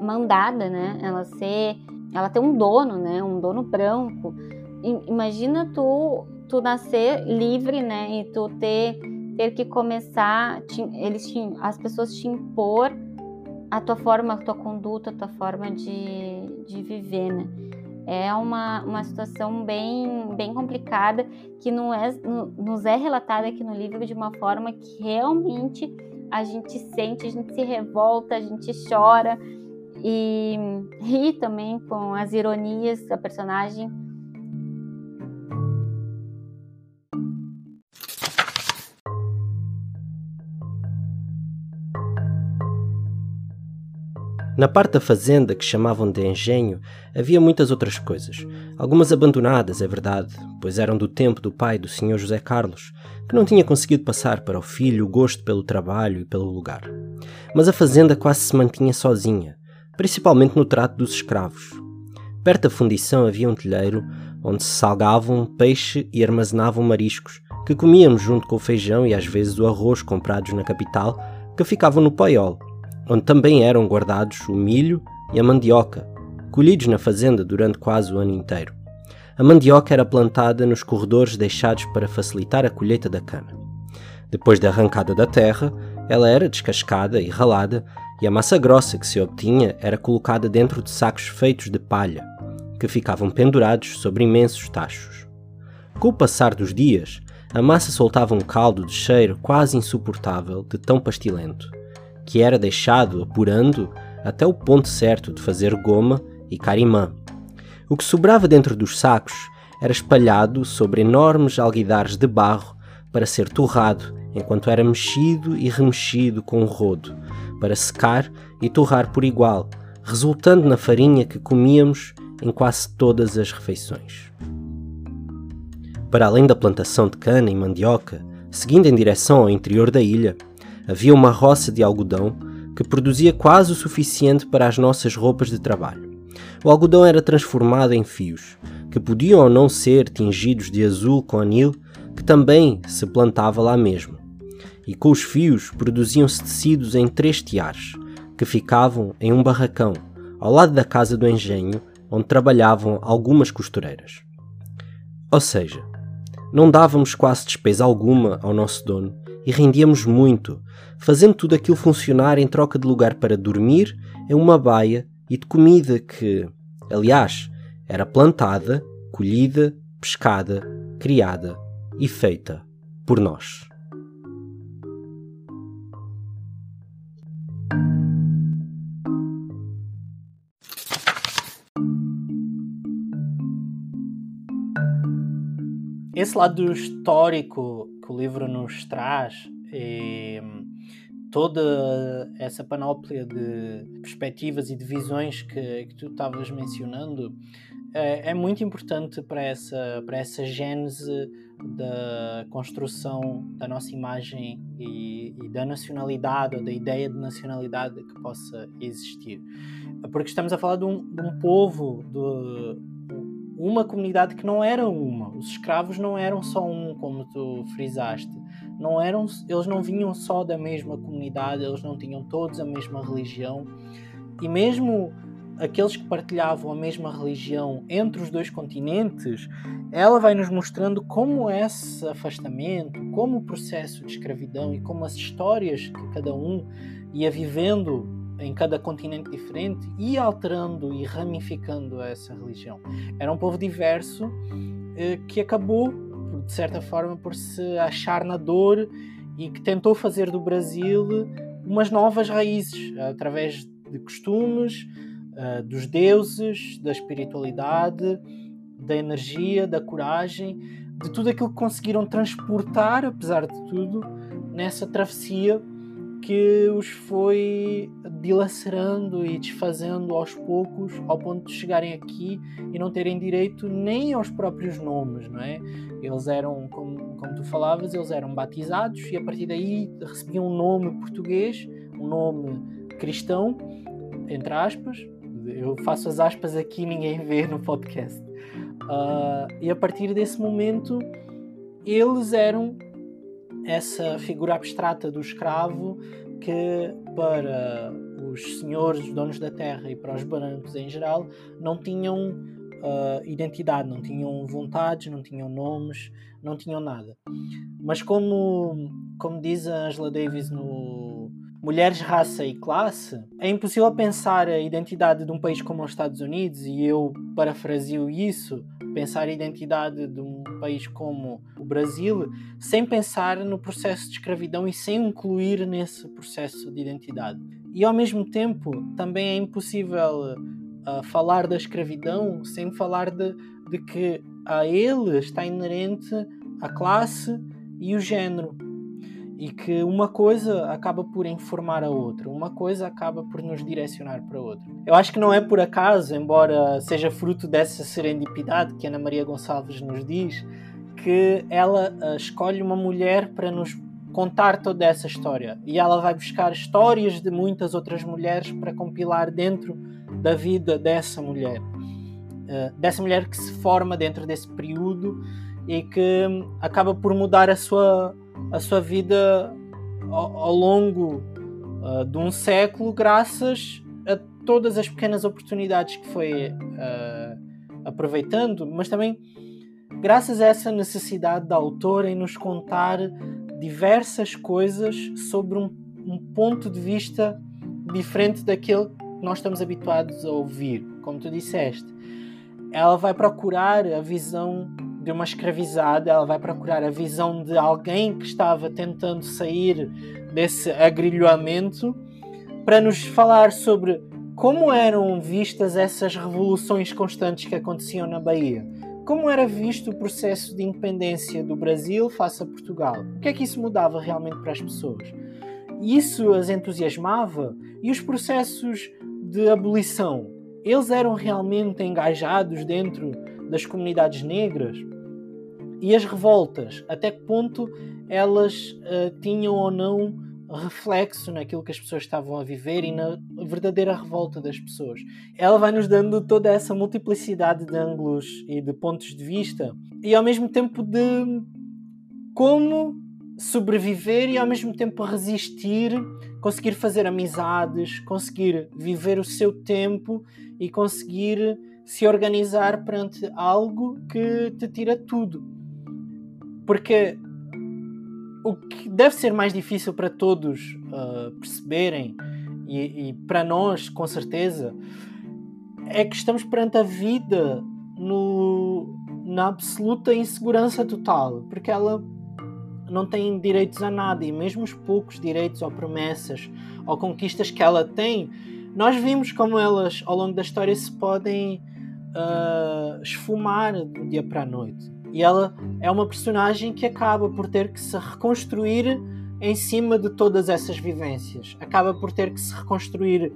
[0.00, 0.98] mandada, né?
[1.02, 1.76] Ela ser,
[2.14, 3.20] ela ter um dono, né?
[3.22, 4.32] Um dono branco.
[5.08, 8.20] Imagina tu tu nascer livre, né?
[8.20, 8.98] E tu ter,
[9.36, 12.90] ter que começar, te, eles te, as pessoas te impor
[13.70, 17.48] a tua forma, a tua conduta, a tua forma de, de viver, né?
[18.12, 21.24] É uma, uma situação bem, bem complicada
[21.60, 22.10] que não é,
[22.58, 25.88] nos é relatada aqui no livro de uma forma que realmente
[26.28, 29.38] a gente sente, a gente se revolta, a gente chora
[30.02, 30.58] e
[31.00, 33.88] ri também com as ironias da personagem
[44.60, 46.82] Na parte da fazenda que chamavam de engenho
[47.16, 48.46] havia muitas outras coisas,
[48.76, 52.18] algumas abandonadas, é verdade, pois eram do tempo do pai do Sr.
[52.18, 52.92] José Carlos,
[53.26, 56.82] que não tinha conseguido passar para o filho o gosto pelo trabalho e pelo lugar.
[57.54, 59.56] Mas a fazenda quase se mantinha sozinha,
[59.96, 61.70] principalmente no trato dos escravos.
[62.44, 64.04] Perto da fundição havia um telheiro
[64.44, 69.24] onde se salgavam peixe e armazenavam mariscos, que comíamos junto com o feijão e às
[69.24, 71.18] vezes o arroz comprados na capital,
[71.56, 72.58] que ficavam no paiol,
[73.10, 75.02] onde também eram guardados o milho
[75.34, 76.06] e a mandioca,
[76.52, 78.72] colhidos na fazenda durante quase o ano inteiro.
[79.36, 83.48] A mandioca era plantada nos corredores deixados para facilitar a colheita da cana.
[84.30, 85.72] Depois da arrancada da terra,
[86.08, 87.84] ela era descascada e ralada,
[88.22, 92.24] e a massa grossa que se obtinha era colocada dentro de sacos feitos de palha,
[92.78, 95.26] que ficavam pendurados sobre imensos tachos.
[95.98, 97.20] Com o passar dos dias,
[97.52, 101.79] a massa soltava um caldo de cheiro quase insuportável de tão pastilento
[102.30, 103.90] que era deixado apurando
[104.24, 107.12] até o ponto certo de fazer goma e carimã.
[107.88, 109.34] O que sobrava dentro dos sacos
[109.82, 112.76] era espalhado sobre enormes alguidares de barro
[113.10, 117.16] para ser torrado, enquanto era mexido e remexido com um rodo,
[117.60, 118.30] para secar
[118.62, 119.68] e torrar por igual,
[120.04, 124.30] resultando na farinha que comíamos em quase todas as refeições.
[126.12, 130.36] Para além da plantação de cana e mandioca, seguindo em direção ao interior da ilha,
[130.90, 132.36] havia uma roça de algodão
[132.74, 136.18] que produzia quase o suficiente para as nossas roupas de trabalho.
[136.64, 138.58] O algodão era transformado em fios,
[138.90, 141.74] que podiam ou não ser tingidos de azul com anil,
[142.16, 144.18] que também se plantava lá mesmo.
[144.84, 147.92] E com os fios produziam-se tecidos em três tiares,
[148.36, 149.92] que ficavam em um barracão,
[150.40, 154.22] ao lado da casa do engenho, onde trabalhavam algumas costureiras.
[155.30, 155.80] Ou seja,
[156.52, 160.60] não dávamos quase despesa alguma ao nosso dono e rendíamos muito,
[160.98, 163.96] fazendo tudo aquilo funcionar em troca de lugar para dormir
[164.28, 166.48] em uma baia e de comida que,
[166.90, 167.50] aliás,
[167.88, 170.62] era plantada, colhida, pescada,
[170.98, 171.56] criada
[171.98, 172.62] e feita
[173.06, 173.70] por nós.
[186.22, 190.42] esse lado histórico o livro nos traz e
[191.30, 197.32] toda essa panóplia de perspectivas e de visões que, que tu estavas mencionando
[197.94, 201.30] é, é, muito importante para essa, para essa gênese
[201.76, 208.14] da construção da nossa imagem e, e da nacionalidade ou da ideia de nacionalidade que
[208.20, 209.40] possa existir.
[210.10, 212.80] Porque estamos a falar de um, de um povo, de,
[213.60, 215.28] uma comunidade que não era uma.
[215.36, 218.32] Os escravos não eram só um, como tu frisaste.
[218.78, 223.04] Não eram, eles não vinham só da mesma comunidade, eles não tinham todos a mesma
[223.04, 223.66] religião.
[224.40, 225.12] E mesmo
[225.58, 229.46] aqueles que partilhavam a mesma religião entre os dois continentes,
[229.92, 235.14] ela vai nos mostrando como esse afastamento, como o processo de escravidão e como as
[235.14, 236.66] histórias que cada um
[237.12, 242.80] ia vivendo em cada continente diferente e alterando e ramificando essa religião.
[243.18, 244.30] Era um povo diverso
[244.96, 245.92] eh, que acabou,
[246.46, 248.88] de certa forma, por se achar na dor
[249.36, 251.08] e que tentou fazer do Brasil
[251.64, 254.86] umas novas raízes através de costumes,
[255.32, 258.18] uh, dos deuses, da espiritualidade,
[258.78, 260.58] da energia, da coragem,
[261.02, 264.00] de tudo aquilo que conseguiram transportar, apesar de tudo,
[264.52, 265.60] nessa travessia
[266.22, 272.40] que os foi dilacerando e desfazendo aos poucos, ao ponto de chegarem aqui
[272.72, 275.58] e não terem direito nem aos próprios nomes, não é?
[276.02, 280.56] Eles eram, como, como tu falavas, eles eram batizados e a partir daí recebiam um
[280.56, 283.56] nome português, um nome cristão,
[284.28, 284.98] entre aspas.
[285.46, 288.20] Eu faço as aspas aqui, ninguém vê no podcast.
[288.82, 290.98] Uh, e a partir desse momento,
[291.84, 292.76] eles eram
[293.64, 295.98] essa figura abstrata do escravo
[296.40, 297.92] que para
[298.30, 301.26] os senhores, os donos da terra e para os brancos em geral
[301.60, 306.10] não tinham uh, identidade, não tinham vontades, não tinham nomes,
[306.42, 307.16] não tinham nada.
[307.80, 311.30] Mas como, como diz a Angela Davis no
[311.62, 316.22] Mulheres, Raça e Classe, é impossível pensar a identidade de um país como os Estados
[316.22, 322.28] Unidos, e eu parafrasio isso, pensar a identidade de um país como Brasil
[322.58, 327.40] sem pensar no processo de escravidão e sem incluir nesse processo de identidade.
[327.72, 333.32] E ao mesmo tempo, também é impossível uh, falar da escravidão sem falar de,
[333.70, 336.14] de que a ele está inerente
[336.60, 337.40] a classe
[337.78, 338.56] e o género
[339.40, 344.22] e que uma coisa acaba por informar a outra, uma coisa acaba por nos direcionar
[344.28, 344.70] para outra.
[344.84, 349.24] Eu acho que não é por acaso, embora seja fruto dessa serendipidade que Ana Maria
[349.24, 350.44] Gonçalves nos diz,
[351.02, 353.76] que ela uh, escolhe uma mulher para nos
[354.12, 355.58] contar toda essa história.
[355.64, 359.74] E ela vai buscar histórias de muitas outras mulheres para compilar dentro
[360.20, 365.22] da vida dessa mulher, uh, dessa mulher que se forma dentro desse período
[365.66, 368.14] e que um, acaba por mudar a sua
[368.50, 369.54] a sua vida
[370.10, 371.22] ao, ao longo
[371.82, 377.38] uh, de um século, graças a todas as pequenas oportunidades que foi uh,
[377.84, 379.18] aproveitando, mas também
[380.00, 382.98] graças a essa necessidade da autora em nos contar
[383.60, 384.96] diversas coisas
[385.30, 385.70] sobre um,
[386.06, 387.38] um ponto de vista
[387.92, 391.86] diferente daquele que nós estamos habituados a ouvir, como tu disseste.
[392.72, 394.70] Ela vai procurar a visão
[395.02, 399.86] de uma escravizada, ela vai procurar a visão de alguém que estava tentando sair
[400.32, 401.94] desse agrilhoamento
[402.64, 404.02] para nos falar sobre
[404.34, 408.66] como eram vistas essas revoluções constantes que aconteciam na Bahia?
[409.10, 412.94] Como era visto o processo de independência do Brasil face a Portugal?
[413.16, 415.02] O que é que isso mudava realmente para as pessoas?
[415.82, 417.52] Isso as entusiasmava?
[417.82, 418.88] E os processos
[419.24, 420.30] de abolição?
[420.64, 423.10] Eles eram realmente engajados dentro
[423.50, 424.76] das comunidades negras?
[425.80, 426.84] E as revoltas?
[426.88, 427.68] Até que ponto
[428.08, 430.14] elas uh, tinham ou não
[430.58, 435.00] reflexo naquilo que as pessoas estavam a viver e na verdadeira revolta das pessoas.
[435.36, 440.14] Ela vai nos dando toda essa multiplicidade de ângulos e de pontos de vista e
[440.14, 441.42] ao mesmo tempo de
[442.34, 442.94] como
[443.38, 445.92] sobreviver e ao mesmo tempo resistir,
[446.40, 450.24] conseguir fazer amizades, conseguir viver o seu tempo
[450.58, 455.42] e conseguir se organizar perante algo que te tira tudo.
[456.66, 457.18] Porque
[458.44, 462.16] o que deve ser mais difícil para todos uh, perceberem,
[462.66, 464.74] e, e, para nós, com certeza,
[465.86, 467.62] é que estamos perante a vida
[467.96, 472.02] no, na absoluta insegurança total, porque ela
[472.88, 476.48] não tem direitos a nada, e mesmo os poucos direitos ou promessas
[476.86, 478.30] ou conquistas que ela tem,
[478.74, 481.60] nós vimos como elas, ao longo da história, se podem
[482.10, 484.99] uh, esfumar do dia para a noite.
[485.12, 489.00] E ela é uma personagem que acaba por ter que se reconstruir
[489.40, 491.56] em cima de todas essas vivências.
[491.60, 493.32] Acaba por ter que se reconstruir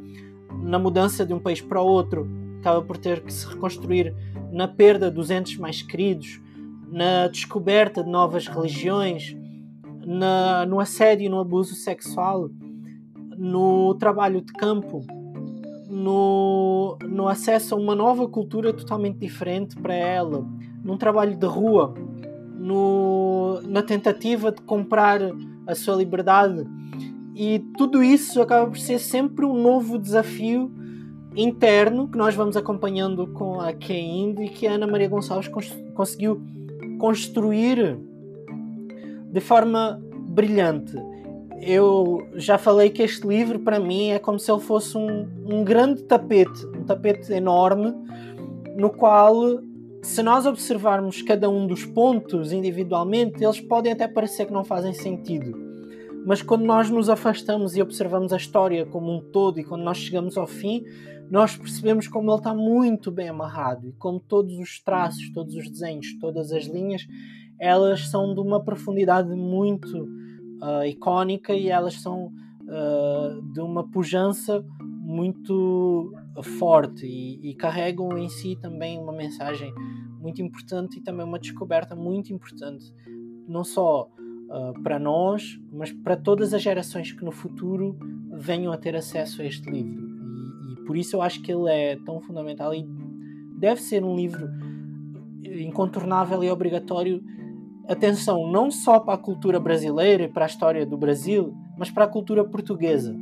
[0.62, 2.28] na mudança de um país para outro,
[2.60, 4.14] acaba por ter que se reconstruir
[4.52, 6.40] na perda dos entes mais queridos,
[6.90, 9.36] na descoberta de novas religiões,
[10.06, 12.48] na, no assédio e no abuso sexual,
[13.36, 15.04] no trabalho de campo,
[15.88, 20.46] no, no acesso a uma nova cultura totalmente diferente para ela,
[20.84, 21.94] num trabalho de rua,
[22.58, 25.20] no, na tentativa de comprar
[25.66, 26.64] a sua liberdade.
[27.34, 30.70] E tudo isso acaba por ser sempre um novo desafio
[31.34, 35.76] interno que nós vamos acompanhando com a Keind e que a Ana Maria Gonçalves cons
[35.94, 36.40] conseguiu
[36.98, 37.98] construir
[39.32, 40.94] de forma brilhante.
[41.60, 45.64] Eu já falei que este livro, para mim, é como se ele fosse um, um
[45.64, 47.92] grande tapete, um tapete enorme,
[48.76, 49.60] no qual
[50.04, 54.92] se nós observarmos cada um dos pontos individualmente, eles podem até parecer que não fazem
[54.92, 55.56] sentido.
[56.26, 59.96] Mas quando nós nos afastamos e observamos a história como um todo e quando nós
[59.96, 60.84] chegamos ao fim,
[61.30, 65.70] nós percebemos como ele está muito bem amarrado e como todos os traços, todos os
[65.70, 67.06] desenhos, todas as linhas,
[67.58, 70.04] elas são de uma profundidade muito
[70.62, 74.62] uh, icónica e elas são uh, de uma pujança
[75.14, 76.12] muito
[76.58, 79.72] forte e, e, carregam em si também uma mensagem
[80.20, 82.92] muito importante e também uma descoberta muito importante,
[83.46, 87.96] não só uh, para nós, mas para todas as gerações que no futuro
[88.32, 90.02] venham a ter acesso a este livro.
[90.02, 92.84] E, e por isso eu acho que ele é tão fundamental e
[93.56, 94.48] deve ser um livro
[95.44, 97.22] incontornável e obrigatório.
[97.86, 102.04] Atenção, não só para a cultura brasileira e para a história do Brasil, mas para
[102.04, 103.14] a cultura portuguesa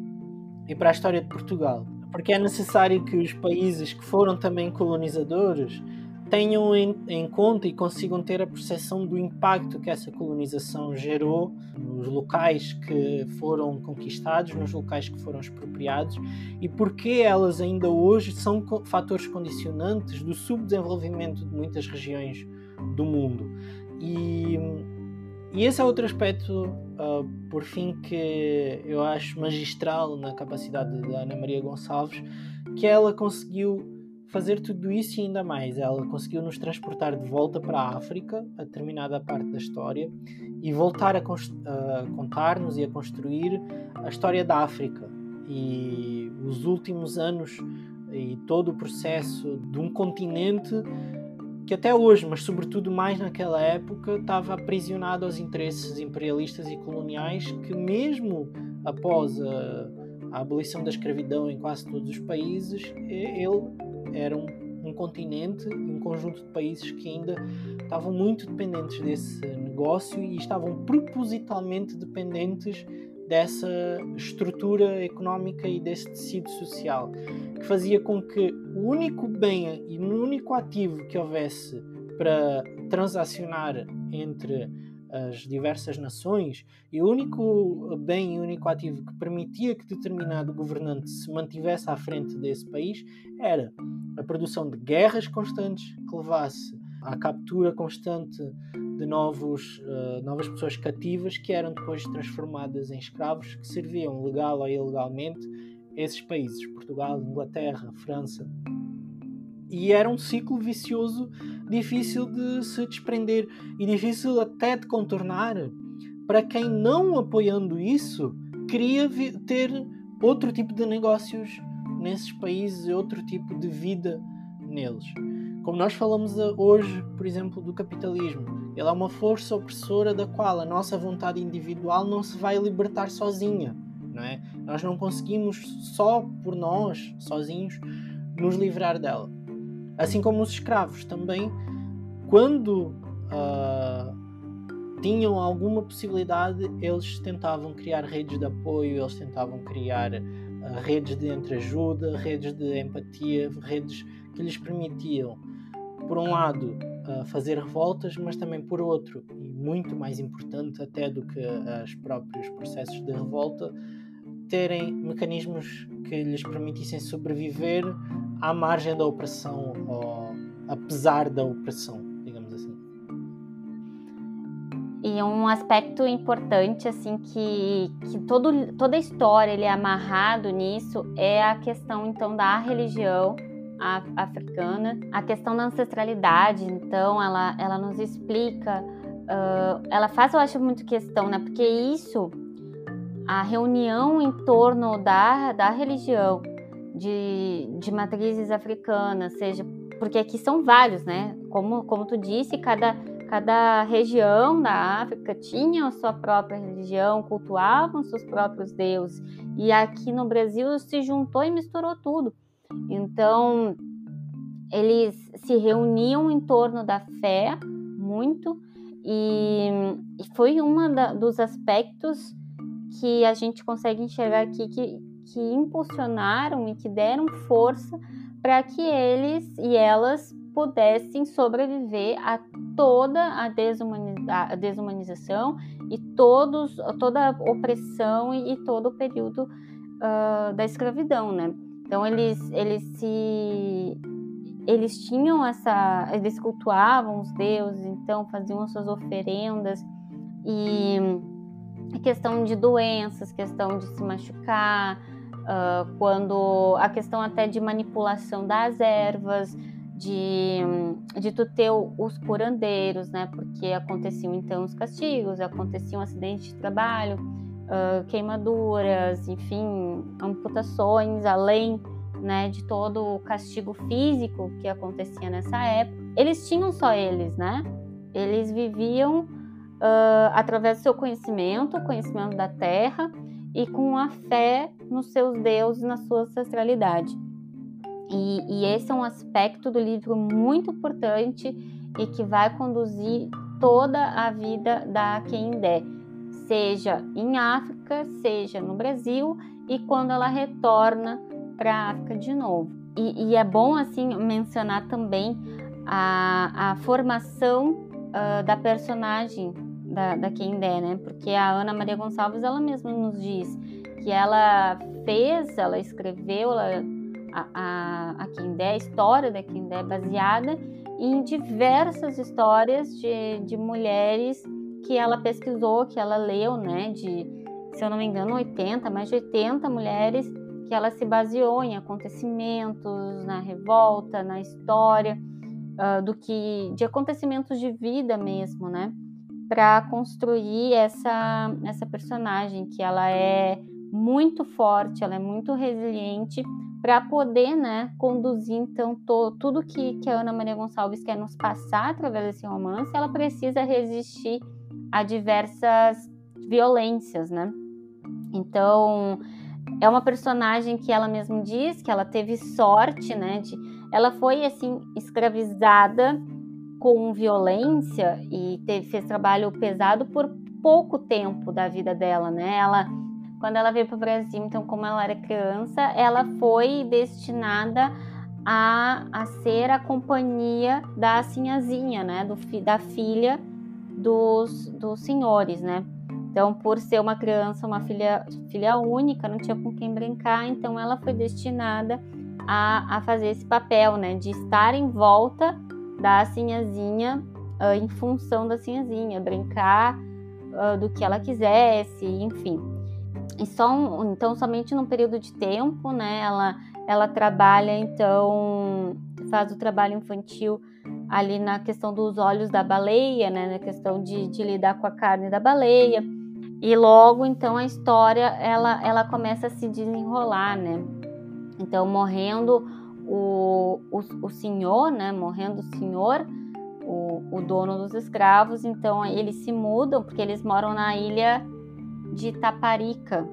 [0.68, 1.86] e para a história de Portugal.
[2.10, 5.82] Porque é necessário que os países que foram também colonizadores
[6.32, 11.54] tenham em, em, conta e consigam ter a percepção do impacto que essa colonização gerou
[11.78, 16.16] nos locais que foram conquistados, nos locais que foram expropriados
[16.58, 22.46] e porque elas ainda hoje são fatores condicionantes do subdesenvolvimento de muitas regiões
[22.96, 23.50] do mundo.
[24.00, 24.58] E,
[25.53, 31.22] e esse é outro aspecto, uh, por fim, que eu acho magistral na capacidade da
[31.22, 32.22] Ana Maria Gonçalves,
[32.76, 33.86] que ela conseguiu
[34.28, 35.76] fazer tudo isso e ainda mais.
[35.76, 40.11] Ela conseguiu nos transportar de volta para a África, a determinada parte da história,
[40.62, 43.61] e voltar a, a contar-nos e a construir
[43.94, 45.07] a história da África.
[45.46, 47.59] E os últimos anos
[48.11, 50.74] e todo o processo de um continente
[51.66, 57.50] que até hoje, mas sobretudo mais naquela época, estava aprisionado aos interesses imperialistas e coloniais
[57.66, 58.50] que, mesmo
[58.84, 59.90] após a,
[60.32, 63.46] a abolição da escravidão em quase todos os países, ele
[64.12, 64.46] era um,
[64.84, 67.36] um continente um conjunto de países que ainda
[67.80, 72.84] estavam muito dependentes desse negócio e estavam propositalmente dependentes
[73.28, 73.68] dessa
[74.16, 77.10] estrutura económica e desse tecido social,
[77.58, 81.82] que fazia com que o único bem e o único ativo que houvesse
[82.18, 84.70] para transacionar entre
[85.12, 91.10] as diversas nações e o único bem e único ativo que permitia que determinado governante
[91.10, 93.04] se mantivesse à frente desse país
[93.38, 93.70] era
[94.16, 98.42] a produção de guerras constantes que levasse à captura constante
[98.96, 104.61] de novos, uh, novas pessoas cativas que eram depois transformadas em escravos que serviam legal
[104.61, 105.40] ou ilegalmente
[105.96, 108.48] esses países, Portugal, Inglaterra, França.
[109.70, 111.30] E era um ciclo vicioso
[111.68, 113.48] difícil de se desprender
[113.78, 115.57] e difícil até de contornar
[116.26, 118.34] para quem não apoiando isso
[118.68, 119.09] queria
[119.46, 119.70] ter
[120.22, 121.61] outro tipo de negócios
[122.00, 124.20] nesses países, outro tipo de vida
[124.61, 125.05] neles.
[125.62, 128.44] Como nós falamos hoje, por exemplo, do capitalismo,
[128.76, 133.10] ele é uma força opressora da qual a nossa vontade individual não se vai libertar
[133.10, 134.42] sozinha, não é?
[134.64, 135.58] Nós não conseguimos
[135.94, 137.78] só por nós, sozinhos,
[138.36, 139.30] nos livrar dela.
[139.96, 141.48] Assim como os escravos também,
[142.26, 142.88] quando
[143.28, 151.14] uh, tinham alguma possibilidade, eles tentavam criar redes de apoio, eles tentavam criar uh, redes
[151.14, 154.04] de entreajuda, redes de empatia, redes
[154.34, 155.51] que lhes permitiam
[156.12, 156.76] por um lado,
[157.08, 161.40] uh, fazer revoltas, mas também por outro, e muito mais importante até do que
[161.82, 163.72] os próprios processos de revolta,
[164.46, 167.82] terem mecanismos que lhes permitissem sobreviver
[168.42, 170.34] à margem da opressão ou
[170.68, 172.76] apesar da opressão, digamos assim.
[175.02, 181.10] E um aspecto importante, assim, que, que todo, toda a história ele é amarrado nisso
[181.16, 183.34] é a questão, então, da religião
[184.16, 190.61] africana, a questão da ancestralidade, então ela, ela nos explica, uh, ela faz, eu acho,
[190.61, 191.39] muito questão, né?
[191.39, 192.30] Porque isso,
[193.26, 196.43] a reunião em torno da, da religião
[196.95, 199.64] de, de matrizes africanas, seja,
[199.99, 201.37] porque aqui são vários, né?
[201.51, 202.95] Como, como tu disse, cada,
[203.28, 209.22] cada região da África tinha a sua própria religião, cultuavam seus próprios deuses.
[209.57, 212.35] E aqui no Brasil se juntou e misturou tudo.
[212.88, 213.76] Então,
[214.72, 217.58] eles se reuniam em torno da fé
[217.98, 218.58] muito
[219.04, 219.68] e,
[220.18, 220.76] e foi um
[221.18, 222.34] dos aspectos
[223.00, 224.98] que a gente consegue enxergar aqui que,
[225.32, 227.98] que impulsionaram e que deram força
[228.40, 232.38] para que eles e elas pudessem sobreviver a
[232.76, 235.56] toda a, desumaniza a desumanização
[235.90, 241.54] e todos, toda a opressão e, e todo o período uh, da escravidão, né?
[241.93, 244.01] Então eles eles se
[244.66, 249.84] eles tinham essa eles cultuavam os deuses, então faziam as suas oferendas
[250.43, 254.99] e questão de doenças, questão de se machucar,
[255.40, 259.55] uh, quando a questão até de manipulação das ervas,
[259.95, 260.61] de,
[261.20, 263.28] de tu ter os curandeiros, né?
[263.30, 267.18] Porque aconteciam então os castigos, aconteciam acidentes de trabalho,
[267.72, 271.80] uh, queimaduras, enfim, amputações, além
[272.20, 275.96] né, de todo o castigo físico que acontecia nessa época.
[276.16, 277.64] Eles tinham só eles, né?
[278.14, 283.10] Eles viviam uh, através do seu conhecimento, conhecimento da terra
[283.54, 287.16] e com a fé nos seus deuses, na sua ancestralidade.
[288.10, 291.48] E, e esse é um aspecto do livro muito importante
[291.98, 295.82] e que vai conduzir toda a vida da Kendé
[296.47, 299.36] seja em África, seja no Brasil
[299.68, 301.20] e quando ela retorna
[301.57, 302.70] para a África de novo.
[302.97, 305.36] E, e, é bom assim mencionar também
[305.86, 309.53] a, a formação uh, da personagem
[309.84, 310.99] da, da Kendé, né?
[311.03, 313.59] Porque a Ana Maria Gonçalves ela mesma nos diz
[314.03, 316.84] que ela fez, ela escreveu ela,
[317.32, 320.59] a, a, a Kendé, a história da Kendé baseada
[320.99, 324.43] em diversas histórias de, de mulheres
[324.85, 327.26] que ela pesquisou, que ela leu, né, de,
[327.72, 330.26] se eu não me engano, 80, mais de 80 mulheres
[330.68, 335.18] que ela se baseou em acontecimentos, na revolta, na história,
[335.78, 338.93] uh, do que de acontecimentos de vida mesmo, né,
[339.49, 343.61] para construir essa essa personagem que ela é
[343.93, 346.43] muito forte, ela é muito resiliente
[346.80, 351.37] para poder, né, conduzir então to, tudo que, que a Ana Maria Gonçalves quer nos
[351.37, 354.41] passar através desse romance, ela precisa resistir
[354.93, 355.97] a diversas
[356.49, 357.51] violências, né?
[358.32, 359.18] Então,
[359.80, 363.40] é uma personagem que ela mesma diz que ela teve sorte, né?
[363.40, 363.57] De,
[363.90, 366.20] ela foi assim escravizada
[366.78, 370.28] com violência e teve, fez trabalho pesado por
[370.62, 372.59] pouco tempo da vida dela, né?
[372.59, 372.86] Ela,
[373.40, 377.93] quando ela veio para o Brasil, então como ela era criança, ela foi destinada
[378.45, 382.24] a, a ser a companhia da Sinhazinha, né?
[382.24, 383.38] Do, da filha
[383.97, 385.84] dos, dos senhores, né?
[386.30, 390.80] Então, por ser uma criança, uma filha, filha única, não tinha com quem brincar, então
[390.80, 392.03] ela foi destinada
[392.47, 394.14] a, a fazer esse papel, né?
[394.14, 395.59] De estar em volta
[396.01, 397.22] da sinhazinha,
[397.61, 402.59] uh, em função da sinhazinha, brincar uh, do que ela quisesse, enfim.
[403.38, 406.20] e só um, então somente num período de tempo, né?
[406.20, 406.57] Ela
[406.88, 408.97] ela trabalha então
[409.30, 410.61] faz o trabalho infantil
[411.12, 413.46] ali na questão dos olhos da baleia, né?
[413.52, 416.02] Na questão de, de lidar com a carne da baleia.
[416.62, 420.82] E logo então a história ela, ela começa a se desenrolar, né?
[421.60, 422.66] Então morrendo
[423.06, 425.12] o, o, o senhor, né?
[425.12, 426.26] Morrendo o senhor,
[426.82, 431.44] o, o dono dos escravos, então eles se mudam porque eles moram na ilha
[432.14, 433.28] de Taparica.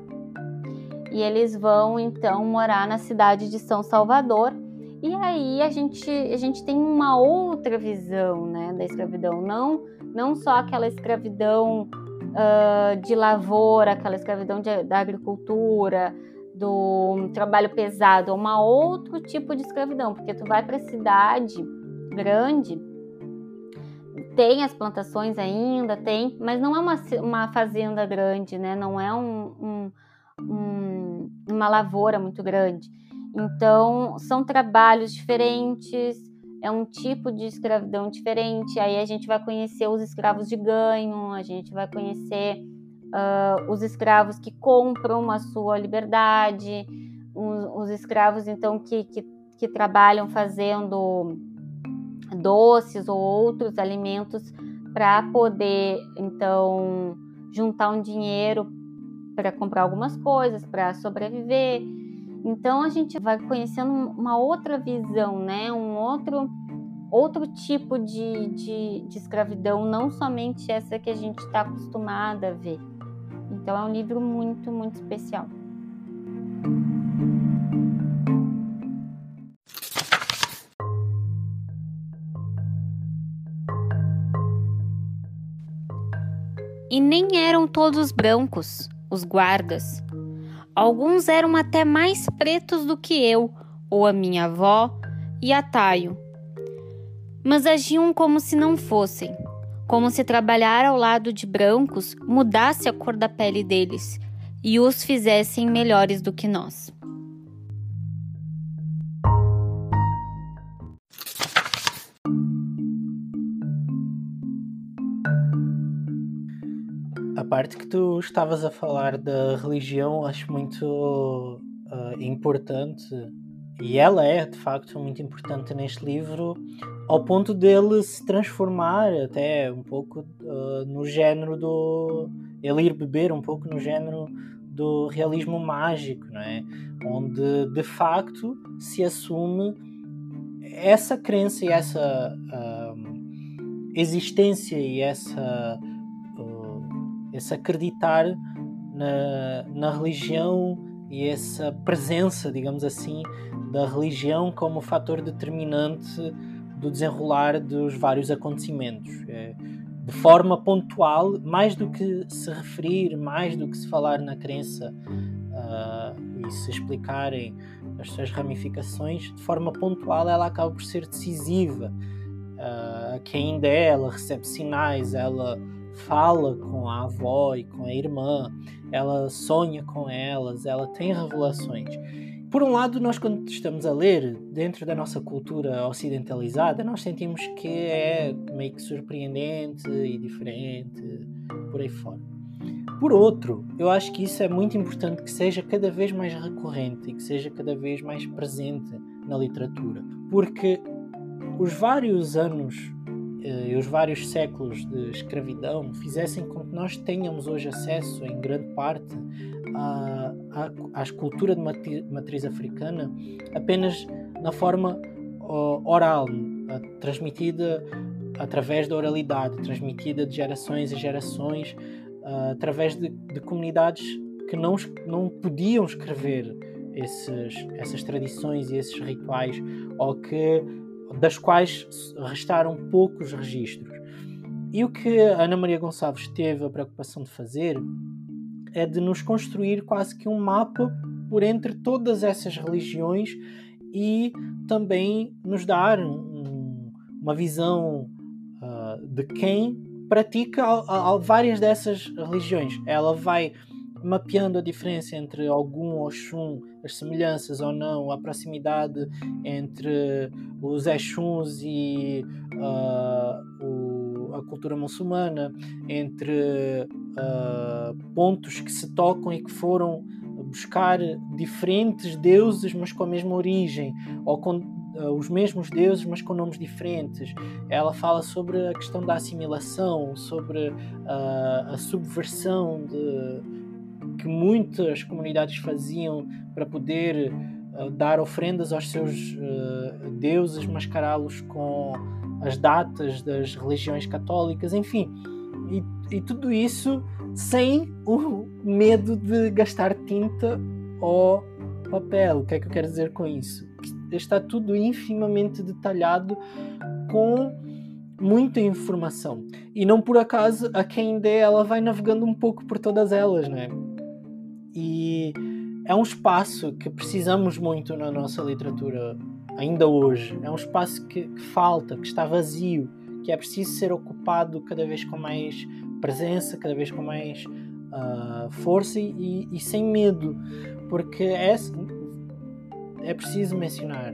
[1.14, 4.54] E eles vão então morar na cidade de São Salvador.
[5.02, 10.36] E aí a gente, a gente tem uma outra visão né, da escravidão, não, não
[10.36, 11.90] só aquela escravidão
[12.32, 16.14] uh, de lavoura, aquela escravidão de, da agricultura,
[16.54, 21.56] do trabalho pesado, uma outro tipo de escravidão, porque tu vai para a cidade
[22.14, 22.78] grande,
[24.36, 28.76] tem as plantações ainda, tem, mas não é uma, uma fazenda grande, né?
[28.76, 29.92] Não é um, um,
[30.42, 32.90] um, uma lavoura muito grande.
[33.36, 36.18] Então, são trabalhos diferentes,
[36.62, 38.80] é um tipo de escravidão diferente.
[38.80, 42.58] Aí a gente vai conhecer os escravos de ganho, a gente vai conhecer
[43.14, 46.86] uh, os escravos que compram a sua liberdade,
[47.34, 49.24] os, os escravos, então, que, que,
[49.58, 51.38] que trabalham fazendo
[52.42, 54.54] doces ou outros alimentos
[54.94, 57.16] para poder, então,
[57.54, 58.68] juntar um dinheiro
[59.36, 61.82] para comprar algumas coisas, para sobreviver.
[62.44, 65.72] Então a gente vai conhecendo uma outra visão, né?
[65.72, 66.50] Um outro
[67.12, 72.54] outro tipo de, de, de escravidão, não somente essa que a gente está acostumada a
[72.54, 72.80] ver.
[73.52, 75.48] Então é um livro muito, muito especial.
[86.92, 90.04] E nem eram todos brancos, os guardas.
[90.80, 93.54] Alguns eram até mais pretos do que eu,
[93.90, 94.98] ou a minha avó
[95.42, 96.18] e a Taio.
[97.44, 99.36] Mas agiam como se não fossem,
[99.86, 104.22] como se trabalhar ao lado de brancos mudasse a cor da pele deles
[104.64, 106.94] e os fizessem melhores do que nós.
[117.60, 121.60] Parte que tu estavas a falar da religião acho muito
[121.92, 123.04] uh, importante
[123.82, 126.56] e ela é de facto muito importante neste livro
[127.10, 132.30] ao ponto dele se transformar até um pouco uh, no género do
[132.64, 134.28] ele ir beber um pouco no género
[134.66, 136.64] do realismo mágico, não é?
[137.06, 139.76] Onde de facto se assume
[140.64, 145.78] essa crença e essa uh, existência e essa
[147.40, 148.26] esse acreditar
[148.94, 150.78] na, na religião
[151.10, 153.24] e essa presença, digamos assim,
[153.72, 156.22] da religião como fator determinante
[156.78, 159.12] do desenrolar dos vários acontecimentos.
[159.28, 159.56] É,
[160.06, 164.92] de forma pontual, mais do que se referir, mais do que se falar na crença
[164.92, 167.56] uh, e se explicarem
[168.00, 171.94] as suas ramificações, de forma pontual ela acaba por ser decisiva.
[172.56, 175.58] Uh, que ainda é, ela recebe sinais, ela
[176.06, 178.52] fala com a avó e com a irmã,
[178.92, 181.90] ela sonha com elas, ela tem revelações.
[182.50, 187.46] Por um lado, nós quando estamos a ler, dentro da nossa cultura ocidentalizada, nós sentimos
[187.58, 191.28] que é meio que surpreendente e diferente,
[191.70, 192.20] por aí fora.
[193.00, 197.10] Por outro, eu acho que isso é muito importante que seja cada vez mais recorrente
[197.10, 200.82] e que seja cada vez mais presente na literatura, porque
[201.60, 202.92] os vários anos
[203.42, 208.74] e os vários séculos de escravidão fizessem com que nós tenhamos hoje acesso, em grande
[208.74, 209.16] parte,
[209.76, 213.12] à, escultura de matriz africana
[213.56, 214.06] apenas
[214.42, 215.00] na forma
[215.40, 216.28] oral,
[217.00, 217.84] transmitida
[218.38, 221.76] através da oralidade, transmitida de gerações a gerações,
[222.52, 224.06] através de, de comunidades
[224.50, 224.76] que não,
[225.06, 226.56] não podiam escrever
[226.94, 229.62] esses, essas tradições e esses rituais,
[229.98, 230.64] ou que
[231.20, 231.88] das quais
[232.28, 233.92] restaram poucos registros.
[234.72, 237.76] E o que a Ana Maria Gonçalves teve a preocupação de fazer
[238.74, 240.94] é de nos construir quase que um mapa
[241.30, 243.32] por entre todas essas religiões
[243.94, 244.32] e
[244.68, 246.92] também nos dar um,
[247.22, 248.10] uma visão
[248.62, 249.76] uh, de quem
[250.08, 252.74] pratica a, a, várias dessas religiões.
[252.86, 253.54] Ela vai
[254.04, 259.08] mapeando a diferença entre algum Oxum, as semelhanças ou não, a proximidade
[259.44, 260.30] entre
[260.62, 262.26] os Exuns e
[262.56, 265.54] uh, o, a cultura muçulmana,
[265.88, 270.04] entre uh, pontos que se tocam e que foram
[270.50, 271.00] buscar
[271.36, 273.94] diferentes deuses, mas com a mesma origem,
[274.26, 277.34] ou com uh, os mesmos deuses, mas com nomes diferentes.
[277.70, 280.76] Ela fala sobre a questão da assimilação, sobre uh,
[281.68, 283.59] a subversão de,
[284.20, 287.32] que muitas comunidades faziam para poder
[287.74, 289.38] uh, dar ofrendas aos seus
[290.20, 291.94] deuses, mascará-los com
[292.42, 295.12] as datas das religiões católicas, enfim.
[295.70, 297.04] E, e tudo isso
[297.34, 300.60] sem o medo de gastar tinta
[301.02, 301.44] ou
[301.90, 302.40] papel.
[302.40, 303.68] O que é que eu quero dizer com isso?
[304.12, 306.38] Está tudo infimamente detalhado
[307.12, 307.54] com
[308.20, 309.46] muita informação.
[309.74, 313.48] E não por acaso a quem dê ela vai navegando um pouco por todas elas,
[313.48, 313.70] né?
[314.82, 315.34] E
[315.84, 319.18] é um espaço que precisamos muito na nossa literatura
[319.58, 320.40] ainda hoje.
[320.42, 322.90] É um espaço que, que falta, que está vazio,
[323.26, 325.68] que é preciso ser ocupado cada vez com mais
[326.00, 330.38] presença, cada vez com mais uh, força e, e, sem medo,
[330.88, 331.58] porque é,
[333.04, 334.14] é preciso mencionar,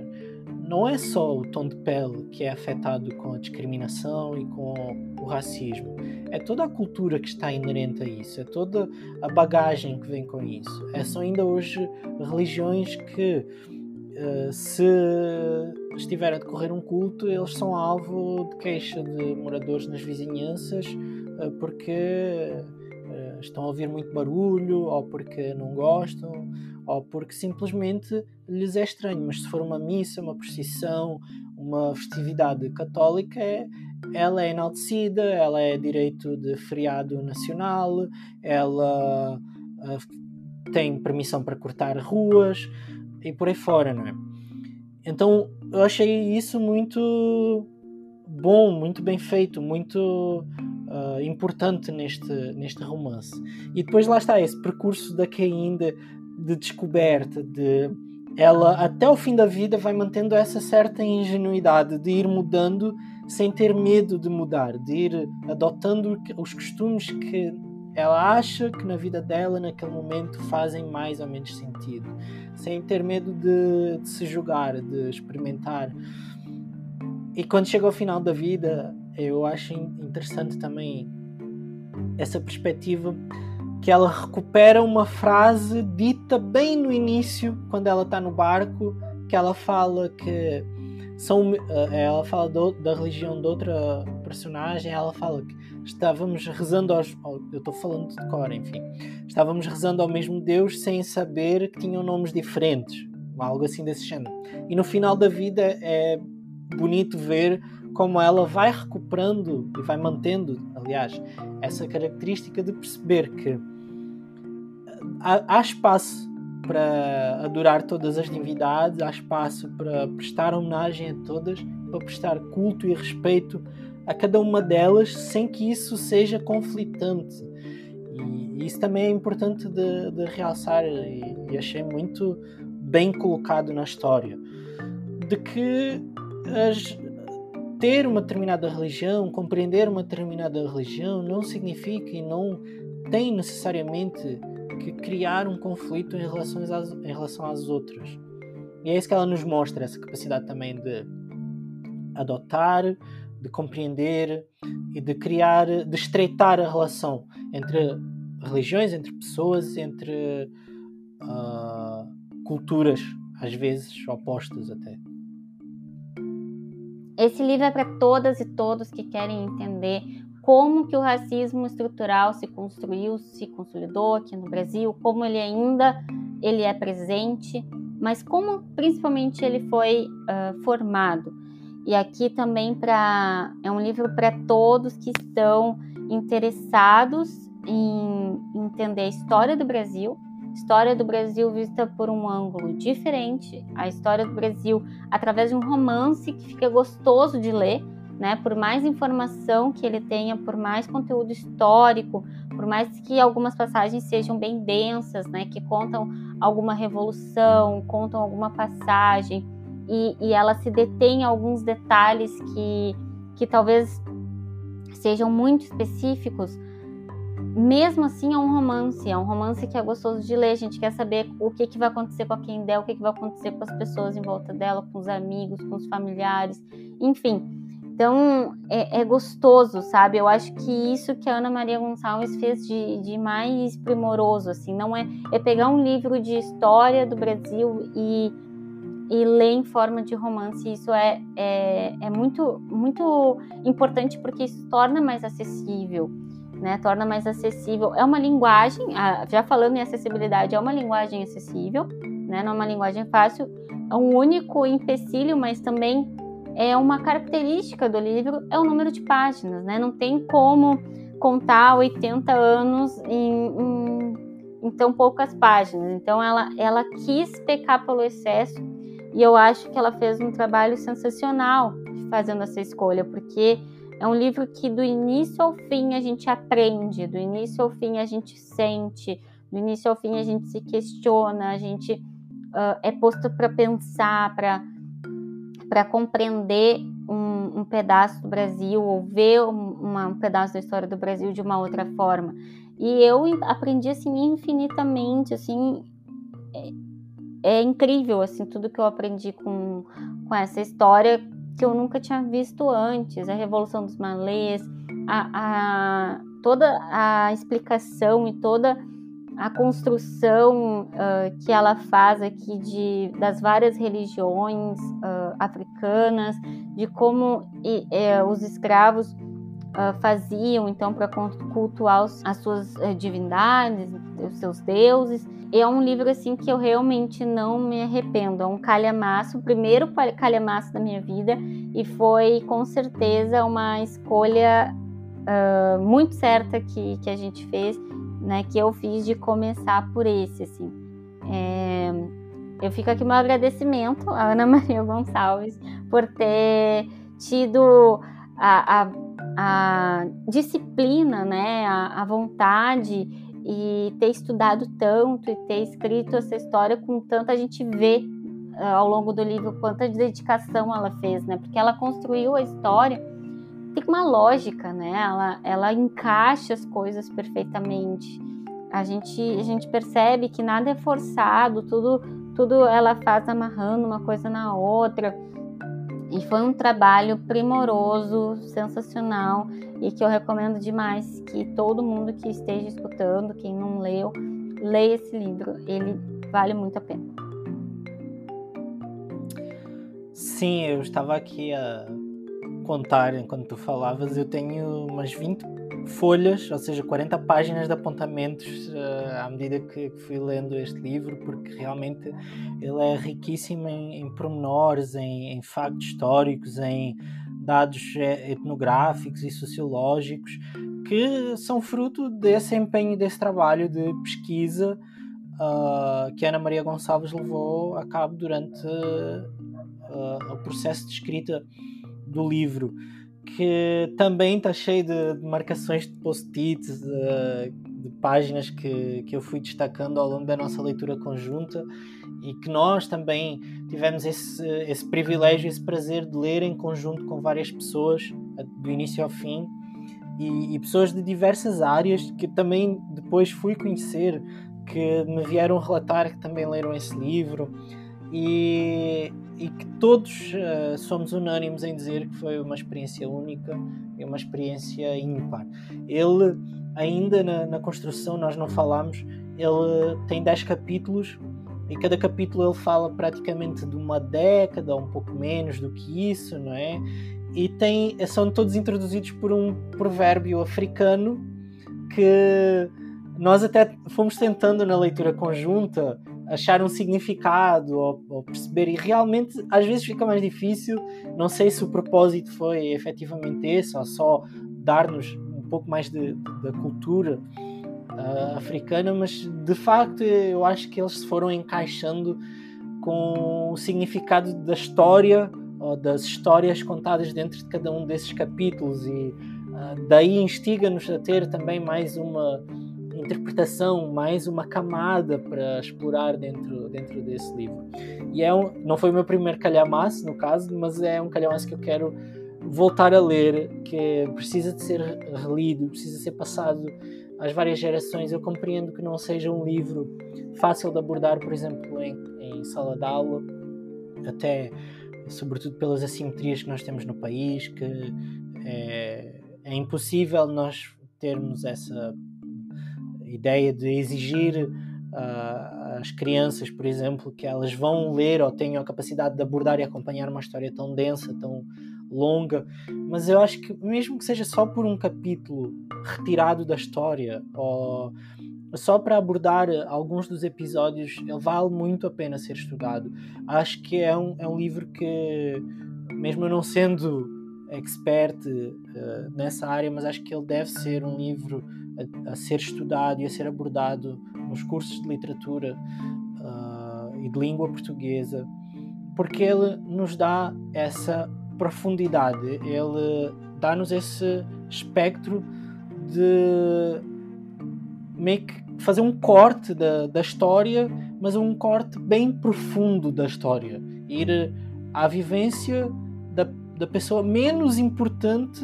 [0.68, 4.74] não é só o tom de pele que é afetado com a discriminação e com
[5.20, 5.96] o racismo,
[6.30, 8.90] é toda a cultura que está inerente a isso, é toda
[9.22, 10.90] a bagagem que vem com isso.
[10.94, 11.88] É, são ainda hoje
[12.20, 13.46] religiões que
[14.16, 14.86] Uh, se
[15.98, 21.52] estiver a decorrer um culto, eles são alvo de queixa de moradores nas vizinhanças uh,
[21.60, 22.54] porque
[23.40, 26.50] estão a ouvir muito barulho, ou porque não gostam,
[26.86, 29.26] ou porque simplesmente lhes é estranho.
[29.26, 31.20] Mas se for uma missa, uma procissão,
[31.58, 33.42] uma festividade católica,
[34.14, 38.08] ela é enaltecida, ela é direito de feriado nacional,
[38.44, 39.40] ela
[40.72, 42.70] tem permissão para cortar ruas
[43.24, 44.14] e por aí fora, não é?
[45.06, 47.68] Então eu achei isso muito
[48.28, 50.44] bom, muito bem feito, muito
[50.96, 53.34] uh, importante neste, neste romance.
[53.76, 55.96] E depois lá está esse percurso da Cain de,
[56.40, 57.90] de descoberta, de
[58.38, 62.94] ela até o fim da vida vai mantendo essa certa ingenuidade de ir mudando
[63.28, 67.54] sem ter medo de mudar, de ir adotando os costumes que
[67.96, 72.14] ela acha que na vida dela, naquele momento, fazem mais ou menos sentido,
[72.54, 75.90] sem ter medo de, de se julgar, de experimentar.
[77.34, 81.10] E quando chega ao final da vida, eu acho interessante também
[82.18, 83.16] essa perspectiva
[83.82, 88.96] que ela recupera uma frase dita bem no início, quando ela está no barco,
[89.30, 90.64] que ela fala que
[91.18, 96.94] são, eh, ela fala do, da religião de outra personagem, ela fala que estávamos rezando
[96.94, 97.16] aos.
[97.54, 98.82] Eu estou falando de cor, enfim.
[99.28, 103.06] Estávamos rezando ao mesmo Deus sem saber que tinham nomes diferentes.
[103.38, 104.34] Algo assim desse género.
[104.70, 106.20] E no final da vida é
[106.76, 107.62] bonito ver
[107.96, 111.20] como ela vai recuperando e vai mantendo, aliás,
[111.62, 113.58] essa característica de perceber que
[115.22, 116.30] há, há espaço
[116.68, 122.86] para adorar todas as divindades, há espaço para prestar homenagem a todas, para prestar culto
[122.86, 123.64] e respeito
[124.06, 127.44] a cada uma delas sem que isso seja conflitante.
[128.14, 132.38] E isso também é importante de, de realçar e, e, achei muito
[132.68, 134.38] bem colocado na história.
[135.28, 136.02] De que
[136.70, 136.98] as,
[137.80, 142.62] ter uma determinada religião, compreender uma determinada religião, não significa e não
[143.10, 144.40] tem necessariamente
[144.82, 148.10] que criar um conflito em relação às, em relação às outras.
[148.84, 151.06] E é isso que ela nos mostra, essa capacidade também de
[152.16, 152.96] adotar
[153.46, 154.44] de compreender
[154.94, 157.96] e de criar, de estreitar a relação entre
[158.42, 160.50] religiões, entre pessoas, entre
[161.22, 163.00] uh, culturas,
[163.40, 164.98] às vezes opostas até.
[167.18, 170.02] Esse livro é para todas e todos que querem entender
[170.42, 176.04] como que o racismo estrutural se construiu, se consolidou aqui no Brasil, como ele ainda
[176.42, 177.66] ele é presente,
[178.00, 181.34] mas como principalmente ele foi uh, formado.
[181.88, 187.30] E aqui também para é um livro para todos que estão interessados
[187.66, 190.18] em entender a história do Brasil,
[190.56, 194.82] história do Brasil vista por um ângulo diferente, a história do Brasil
[195.12, 197.84] através de um romance que fica gostoso de ler,
[198.18, 198.38] né?
[198.38, 204.06] Por mais informação que ele tenha, por mais conteúdo histórico, por mais que algumas passagens
[204.06, 205.46] sejam bem densas, né?
[205.46, 209.46] Que contam alguma revolução, contam alguma passagem
[209.90, 212.96] e, e ela se detém em alguns detalhes que,
[213.36, 214.02] que talvez
[214.94, 216.58] sejam muito específicos,
[217.56, 220.78] mesmo assim é um romance, é um romance que é gostoso de ler, a gente
[220.78, 223.52] quer saber o que, que vai acontecer com a der, o que, que vai acontecer
[223.52, 226.62] com as pessoas em volta dela, com os amigos, com os familiares,
[227.00, 227.66] enfim.
[227.96, 230.18] Então é, é, gostoso, sabe?
[230.18, 234.76] Eu acho que isso que a Ana Maria Gonçalves fez de, de mais primoroso, assim,
[234.76, 238.34] não é, é pegar um livro de história do Brasil e,
[239.10, 240.70] e ler em forma de romance.
[240.70, 246.12] Isso é, é, é muito, muito importante porque isso torna mais acessível.
[246.62, 247.94] Né, torna mais acessível.
[247.94, 248.88] É uma linguagem,
[249.30, 251.86] já falando em acessibilidade, é uma linguagem acessível,
[252.28, 253.48] né, não é uma linguagem fácil.
[253.92, 256.16] É um único empecilho, mas também
[256.56, 259.78] é uma característica do livro é o número de páginas, né?
[259.78, 260.80] Não tem como
[261.20, 264.14] contar 80 anos em, em,
[264.64, 265.92] em tão poucas páginas.
[265.92, 268.56] Então ela, ela quis pecar pelo excesso
[269.14, 271.74] e eu acho que ela fez um trabalho sensacional
[272.10, 273.60] fazendo essa escolha, porque
[274.00, 277.98] é um livro que do início ao fim a gente aprende, do início ao fim
[277.98, 279.20] a gente sente,
[279.52, 284.36] do início ao fim a gente se questiona, a gente uh, é posto para pensar,
[284.36, 290.98] para compreender um, um, pedaço do Brasil ou ver uma, um pedaço da história do
[290.98, 292.36] Brasil de uma outra forma.
[292.78, 295.86] E eu aprendi assim infinitamente, assim
[296.54, 299.86] é, é, incrível assim tudo que eu aprendi com,
[300.28, 301.22] com essa história
[301.58, 304.62] que eu nunca tinha visto antes, a Revolução dos Malês,
[305.08, 308.78] a, a toda a explicação e toda
[309.38, 316.36] a construção uh, que ela faz aqui de, das várias religiões uh, africanas,
[316.76, 319.14] de como e, e, os escravos
[319.76, 325.28] uh, faziam então para cultuar os, as suas eh, divindades, os seus deuses.
[325.52, 328.42] E é um livro assim que eu realmente não me arrependo.
[328.42, 331.38] É um calhamaço, o primeiro calhamaço da minha vida
[331.74, 334.76] e foi com certeza uma escolha
[335.82, 337.76] muito certa que, que a gente fez
[338.26, 340.72] né, que eu fiz de começar por esse, assim.
[341.32, 341.92] É,
[342.62, 345.60] eu fico aqui meu agradecimento à Ana Maria Gonçalves
[345.90, 346.88] por ter
[347.20, 348.00] tido
[348.38, 348.92] a, a,
[349.38, 353.08] a disciplina, né, a, a, vontade
[353.46, 358.04] e ter estudado tanto e ter escrito essa história com tanta gente vê
[358.58, 363.00] uh, ao longo do livro quanta dedicação ela fez, né, porque ela construiu a história
[363.76, 364.90] tem uma lógica, né?
[364.90, 368.22] Ela, ela encaixa as coisas perfeitamente.
[368.72, 372.02] A gente, a gente percebe que nada é forçado, tudo,
[372.34, 375.14] tudo ela faz amarrando uma coisa na outra.
[376.12, 379.48] E foi um trabalho primoroso, sensacional
[379.82, 384.14] e que eu recomendo demais que todo mundo que esteja escutando, quem não leu,
[384.62, 385.56] leia esse livro.
[385.68, 386.00] Ele
[386.32, 387.04] vale muito a pena.
[390.14, 391.86] Sim, eu estava aqui a
[392.66, 395.46] contar enquanto tu falavas, eu tenho umas 20
[395.86, 401.18] folhas, ou seja, 40 páginas de apontamentos uh, à medida que, fui lendo este livro,
[401.26, 402.14] porque realmente
[402.62, 406.96] ele é riquíssimo em, em pormenores, em, em factos históricos, em
[407.46, 410.32] dados eh, etnográficos e sociológicos
[410.88, 414.78] que são fruto desse empenho, desse trabalho de pesquisa
[415.36, 421.44] uh, que Ana Maria Gonçalves levou a cabo durante uh, o processo de escrita
[422.08, 422.74] do livro,
[423.26, 427.52] que também está cheio de, de, marcações de post-its, de,
[427.82, 431.64] de, páginas que, que eu fui destacando ao longo da nossa leitura conjunta
[432.24, 437.22] e que nós também tivemos esse, esse privilégio, esse prazer de ler em conjunto com
[437.22, 438.04] várias pessoas,
[438.62, 439.46] do início ao fim,
[440.20, 444.22] e, e pessoas de diversas áreas que também depois fui conhecer,
[444.66, 447.54] que me vieram relatar que também leram esse livro.
[448.12, 453.58] E, e que todos uh, somos unânimes em dizer que foi uma experiência única
[453.98, 455.46] e uma experiência ímpar.
[455.88, 456.38] Ele,
[456.76, 459.04] ainda na, na construção, nós não falámos,
[459.38, 461.20] ele tem 10 capítulos
[461.70, 466.38] e cada capítulo ele fala praticamente de uma década um pouco menos do que isso,
[466.38, 466.80] não é?
[467.34, 471.20] E tem, são todos introduzidos por um provérbio africano
[471.94, 472.70] que
[473.18, 479.46] nós até fomos tentando na leitura conjunta achar um significado ou, ou, perceber, e realmente
[479.52, 480.78] às vezes fica mais difícil.
[481.18, 484.24] Não sei se o propósito foi efetivamente esse, ou só
[484.64, 487.20] dar-nos um pouco mais da cultura
[487.92, 492.18] uh, africana, mas de facto eu acho que eles se foram encaixando
[492.82, 498.86] com o significado da história ou das histórias contadas dentro de cada um desses capítulos,
[498.86, 502.44] e uh, daí instiga-nos a ter também mais uma
[503.06, 507.70] interpretação, mais uma camada para explorar dentro, dentro desse livro.
[508.12, 511.48] E é um, não foi o meu primeiro calhamaço, no caso, mas é um calhamaço
[511.48, 511.94] que eu quero
[512.42, 514.82] voltar a ler, que precisa de ser
[515.14, 516.66] relido, precisa ser passado
[517.20, 518.12] às várias gerações.
[518.12, 519.88] Eu compreendo que não seja um livro
[520.40, 523.22] fácil de abordar, por exemplo, em, em sala de aula,
[524.08, 524.52] até
[525.08, 527.64] sobretudo pelas assimetrias que nós temos no país, que
[528.46, 531.94] é, é impossível nós termos essa
[533.16, 538.66] ideia de exigir uh, às crianças, por exemplo, que elas vão ler ou tenham a
[538.66, 541.44] capacidade de abordar e acompanhar uma história tão densa, tão
[541.90, 542.46] longa,
[542.90, 545.54] mas eu acho que mesmo que seja só por um capítulo
[545.84, 547.94] retirado da história ou
[548.56, 552.92] só para abordar alguns dos episódios, ele vale muito a pena ser estudado.
[553.28, 555.44] Acho que é um, é um livro que,
[555.92, 557.15] mesmo eu não sendo
[557.50, 561.44] expert uh, nessa área, mas acho que ele deve ser um livro
[562.06, 565.58] a, a ser estudado e a ser abordado nos cursos de literatura
[566.20, 568.26] uh, e de língua portuguesa,
[568.96, 575.24] porque ele nos dá essa profundidade, ele dá-nos esse espectro
[575.88, 576.82] de
[577.96, 580.70] meio que fazer um corte da, da história,
[581.00, 583.62] mas um corte bem profundo da história.
[583.88, 584.34] Ir
[584.74, 585.70] à vivência
[586.58, 588.42] da, pessoa menos importante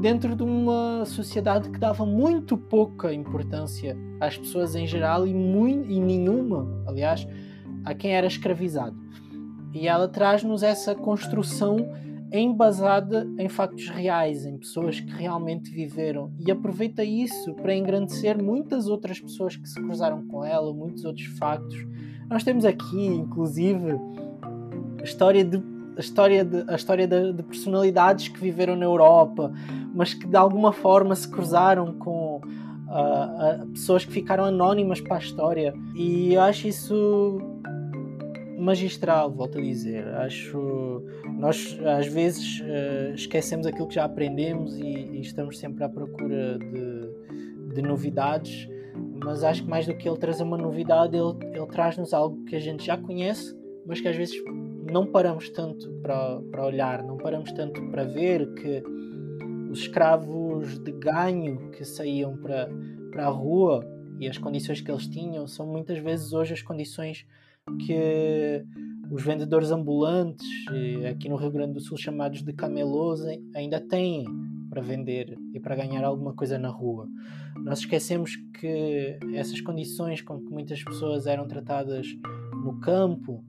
[0.00, 5.90] dentro de uma sociedade que dava muito pouca importância às pessoas em geral e, muito,
[5.90, 7.26] e nenhuma, aliás,
[7.84, 8.96] a quem era escravizado.
[9.74, 11.88] E ela traz-nos essa construção
[12.32, 18.86] embasada em factos reais, em pessoas que realmente viveram e aproveita isso para engrandecer muitas
[18.86, 21.86] outras pessoas que se cruzaram com ela, muitos outros factos.
[22.28, 23.92] Nós temos aqui, inclusive,
[25.00, 25.58] a história de
[25.98, 29.52] a história de, a história de, de personalidades que viveram na Europa,
[29.92, 35.18] mas que de alguma forma se cruzaram com uh, pessoas que ficaram anónimas para a
[35.18, 35.74] história.
[35.96, 37.40] E eu acho isso
[38.56, 40.06] magistral, volto a dizer.
[40.14, 41.02] Acho
[41.36, 46.60] nós às vezes uh, esquecemos aquilo que já aprendemos e, e estamos sempre à procura
[46.60, 48.68] de, de, novidades,
[49.24, 52.54] mas acho que mais do que ele trazer uma novidade, ele, ele traz-nos algo que
[52.54, 54.36] a gente já conhece, mas que às vezes
[54.90, 58.82] não paramos tanto para, para olhar, não paramos tanto para ver que
[59.70, 62.68] os escravos de ganho que saíam para,
[63.10, 63.84] para a rua
[64.18, 67.26] e as condições que eles tinham são muitas vezes hoje as condições
[67.86, 68.64] que
[69.10, 70.46] os vendedores ambulantes,
[71.10, 73.20] aqui no Rio Grande do Sul chamados de camelôs,
[73.54, 74.24] ainda têm
[74.68, 77.08] para vender e para ganhar alguma coisa na rua.
[77.64, 82.06] Nós esquecemos que essas condições com que muitas pessoas eram tratadas
[82.62, 83.42] no campo,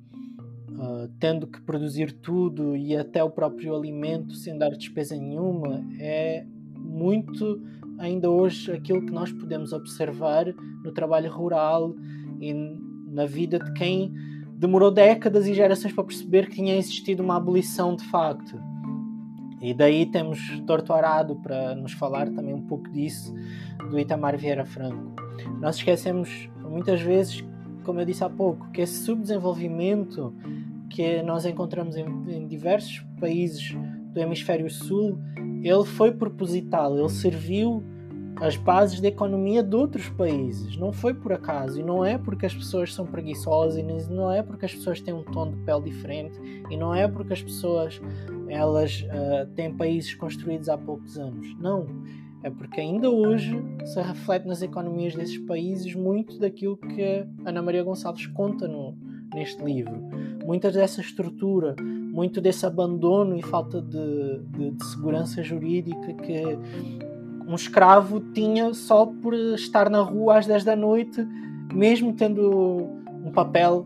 [0.79, 6.45] uh, tendo que produzir tudo e até o próprio alimento sem dar despesa nenhuma, é
[6.75, 7.61] muito
[7.97, 10.45] ainda hoje aquilo que nós podemos observar
[10.83, 11.93] no trabalho rural
[12.39, 12.53] e
[13.07, 14.13] na vida de quem
[14.55, 18.59] demorou décadas e gerações para perceber que tinha existido uma abolição de facto.
[19.61, 23.33] E daí temos Torto Arado para nos falar também um pouco disso,
[23.89, 25.13] do Itamar Vieira Franco.
[25.59, 27.43] Nós esquecemos muitas vezes,
[27.83, 30.33] como eu disse há pouco, que esse subdesenvolvimento
[30.89, 33.75] que nós encontramos em, em diversos países
[34.13, 35.19] do hemisfério sul,
[35.63, 37.83] ele foi proposital, ele serviu
[38.41, 40.77] as bases da economia de outros países.
[40.77, 41.79] Não foi por acaso.
[41.79, 45.13] E não é porque as pessoas são preguiçosas, e não é porque as pessoas têm
[45.13, 48.01] um tom de pele diferente, e não é porque as pessoas
[48.47, 51.55] elas uh, têm países construídos há poucos anos.
[51.59, 51.85] Não.
[52.41, 57.83] É porque ainda hoje se reflete nas economias desses países muito daquilo que Ana Maria
[57.83, 58.97] Gonçalves conta no,
[59.33, 60.01] neste livro.
[60.49, 66.41] Muita dessa estrutura, muito desse abandono e falta de, de, de segurança jurídica que
[67.47, 71.23] um escravo tinha só por estar na rua às 10 da noite,
[71.71, 72.89] mesmo tendo
[73.23, 73.85] um papel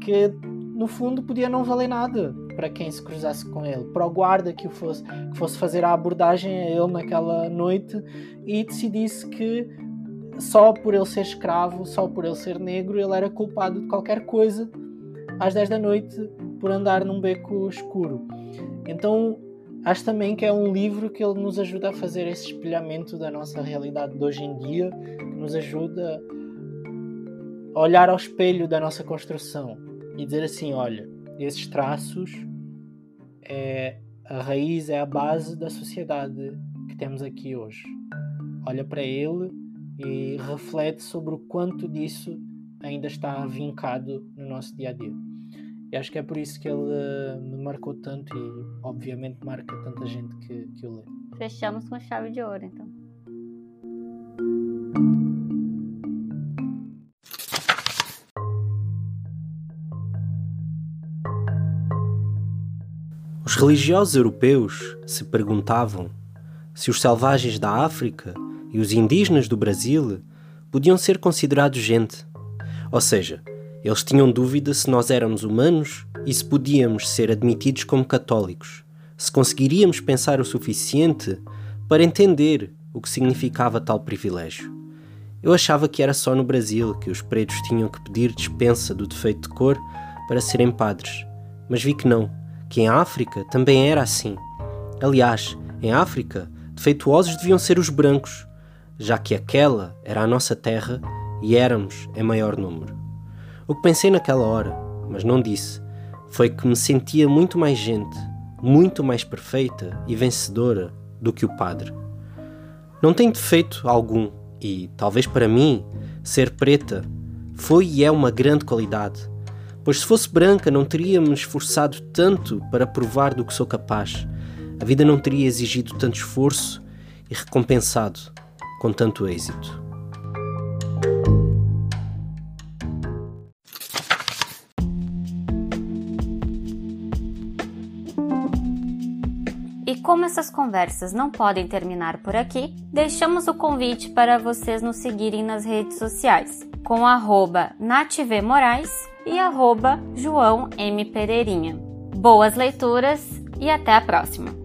[0.00, 0.28] que
[0.74, 4.50] no fundo podia não valer nada para quem se cruzasse com ele, para o guarda
[4.50, 8.02] que, o fosse, que fosse fazer a abordagem a ele naquela noite
[8.46, 9.68] e decidisse que
[10.38, 14.24] só por ele ser escravo, só por ele ser negro, ele era culpado de qualquer
[14.24, 14.70] coisa
[15.38, 16.16] às 10 da noite
[16.60, 18.26] por andar num beco escuro.
[18.86, 19.38] Então
[19.84, 23.32] Acho também que é um livro que ele nos ajuda a fazer esse espelhamento da
[23.32, 26.22] nossa realidade de hoje em dia, que nos ajuda
[27.74, 29.76] a olhar ao espelho da nossa construção
[30.16, 32.30] e dizer assim: olha, esses traços
[33.42, 36.56] é a raiz, é a base da sociedade
[36.88, 37.82] que temos aqui hoje.
[38.64, 39.50] Olha para ele
[39.98, 42.40] e reflete sobre o quanto disso
[42.80, 45.12] ainda está vincado nosso dia a dia.
[45.92, 49.76] E acho que é por isso que ele uh, me marcou tanto e, obviamente, marca
[49.84, 51.02] tanta gente que, que o lê.
[51.36, 52.88] Fechamos com chave de ouro, então.
[63.44, 66.08] Os religiosos europeus se perguntavam
[66.74, 68.32] se os selvagens da África
[68.72, 70.22] e os indígenas do Brasil
[70.70, 72.26] podiam ser considerados gente.
[72.90, 73.42] Ou seja,
[73.84, 78.84] eles tinham dúvida se nós éramos humanos e se podíamos ser admitidos como católicos,
[79.16, 81.38] se conseguiríamos pensar o suficiente
[81.88, 84.72] para entender o que significava tal privilégio.
[85.42, 89.06] Eu achava que era só no Brasil que os pretos tinham que pedir dispensa do
[89.06, 89.76] defeito de cor
[90.28, 91.26] para serem padres,
[91.68, 92.30] mas vi que não,
[92.70, 94.36] que em África também era assim.
[95.02, 98.46] Aliás, em África, defeituosos deviam ser os brancos,
[98.96, 101.00] já que aquela era a nossa terra
[101.42, 103.01] e éramos em maior número.
[103.72, 104.76] O que pensei naquela hora,
[105.08, 105.80] mas não disse,
[106.28, 108.18] foi que me sentia muito mais gente,
[108.60, 111.90] muito mais perfeita e vencedora do que o padre.
[113.00, 115.86] Não tem defeito algum e, talvez para mim,
[116.22, 117.02] ser preta
[117.54, 119.26] foi e é uma grande qualidade,
[119.82, 124.28] pois se fosse branca não teria me esforçado tanto para provar do que sou capaz.
[124.82, 126.84] A vida não teria exigido tanto esforço
[127.30, 128.20] e recompensado
[128.82, 129.82] com tanto êxito.
[140.12, 145.42] Como essas conversas não podem terminar por aqui, deixamos o convite para vocês nos seguirem
[145.42, 147.06] nas redes sociais, com
[148.42, 148.92] Moraes
[149.24, 151.02] e arroba João M.
[151.06, 151.78] Pereirinha.
[152.14, 153.26] Boas leituras
[153.58, 154.61] e até a próxima!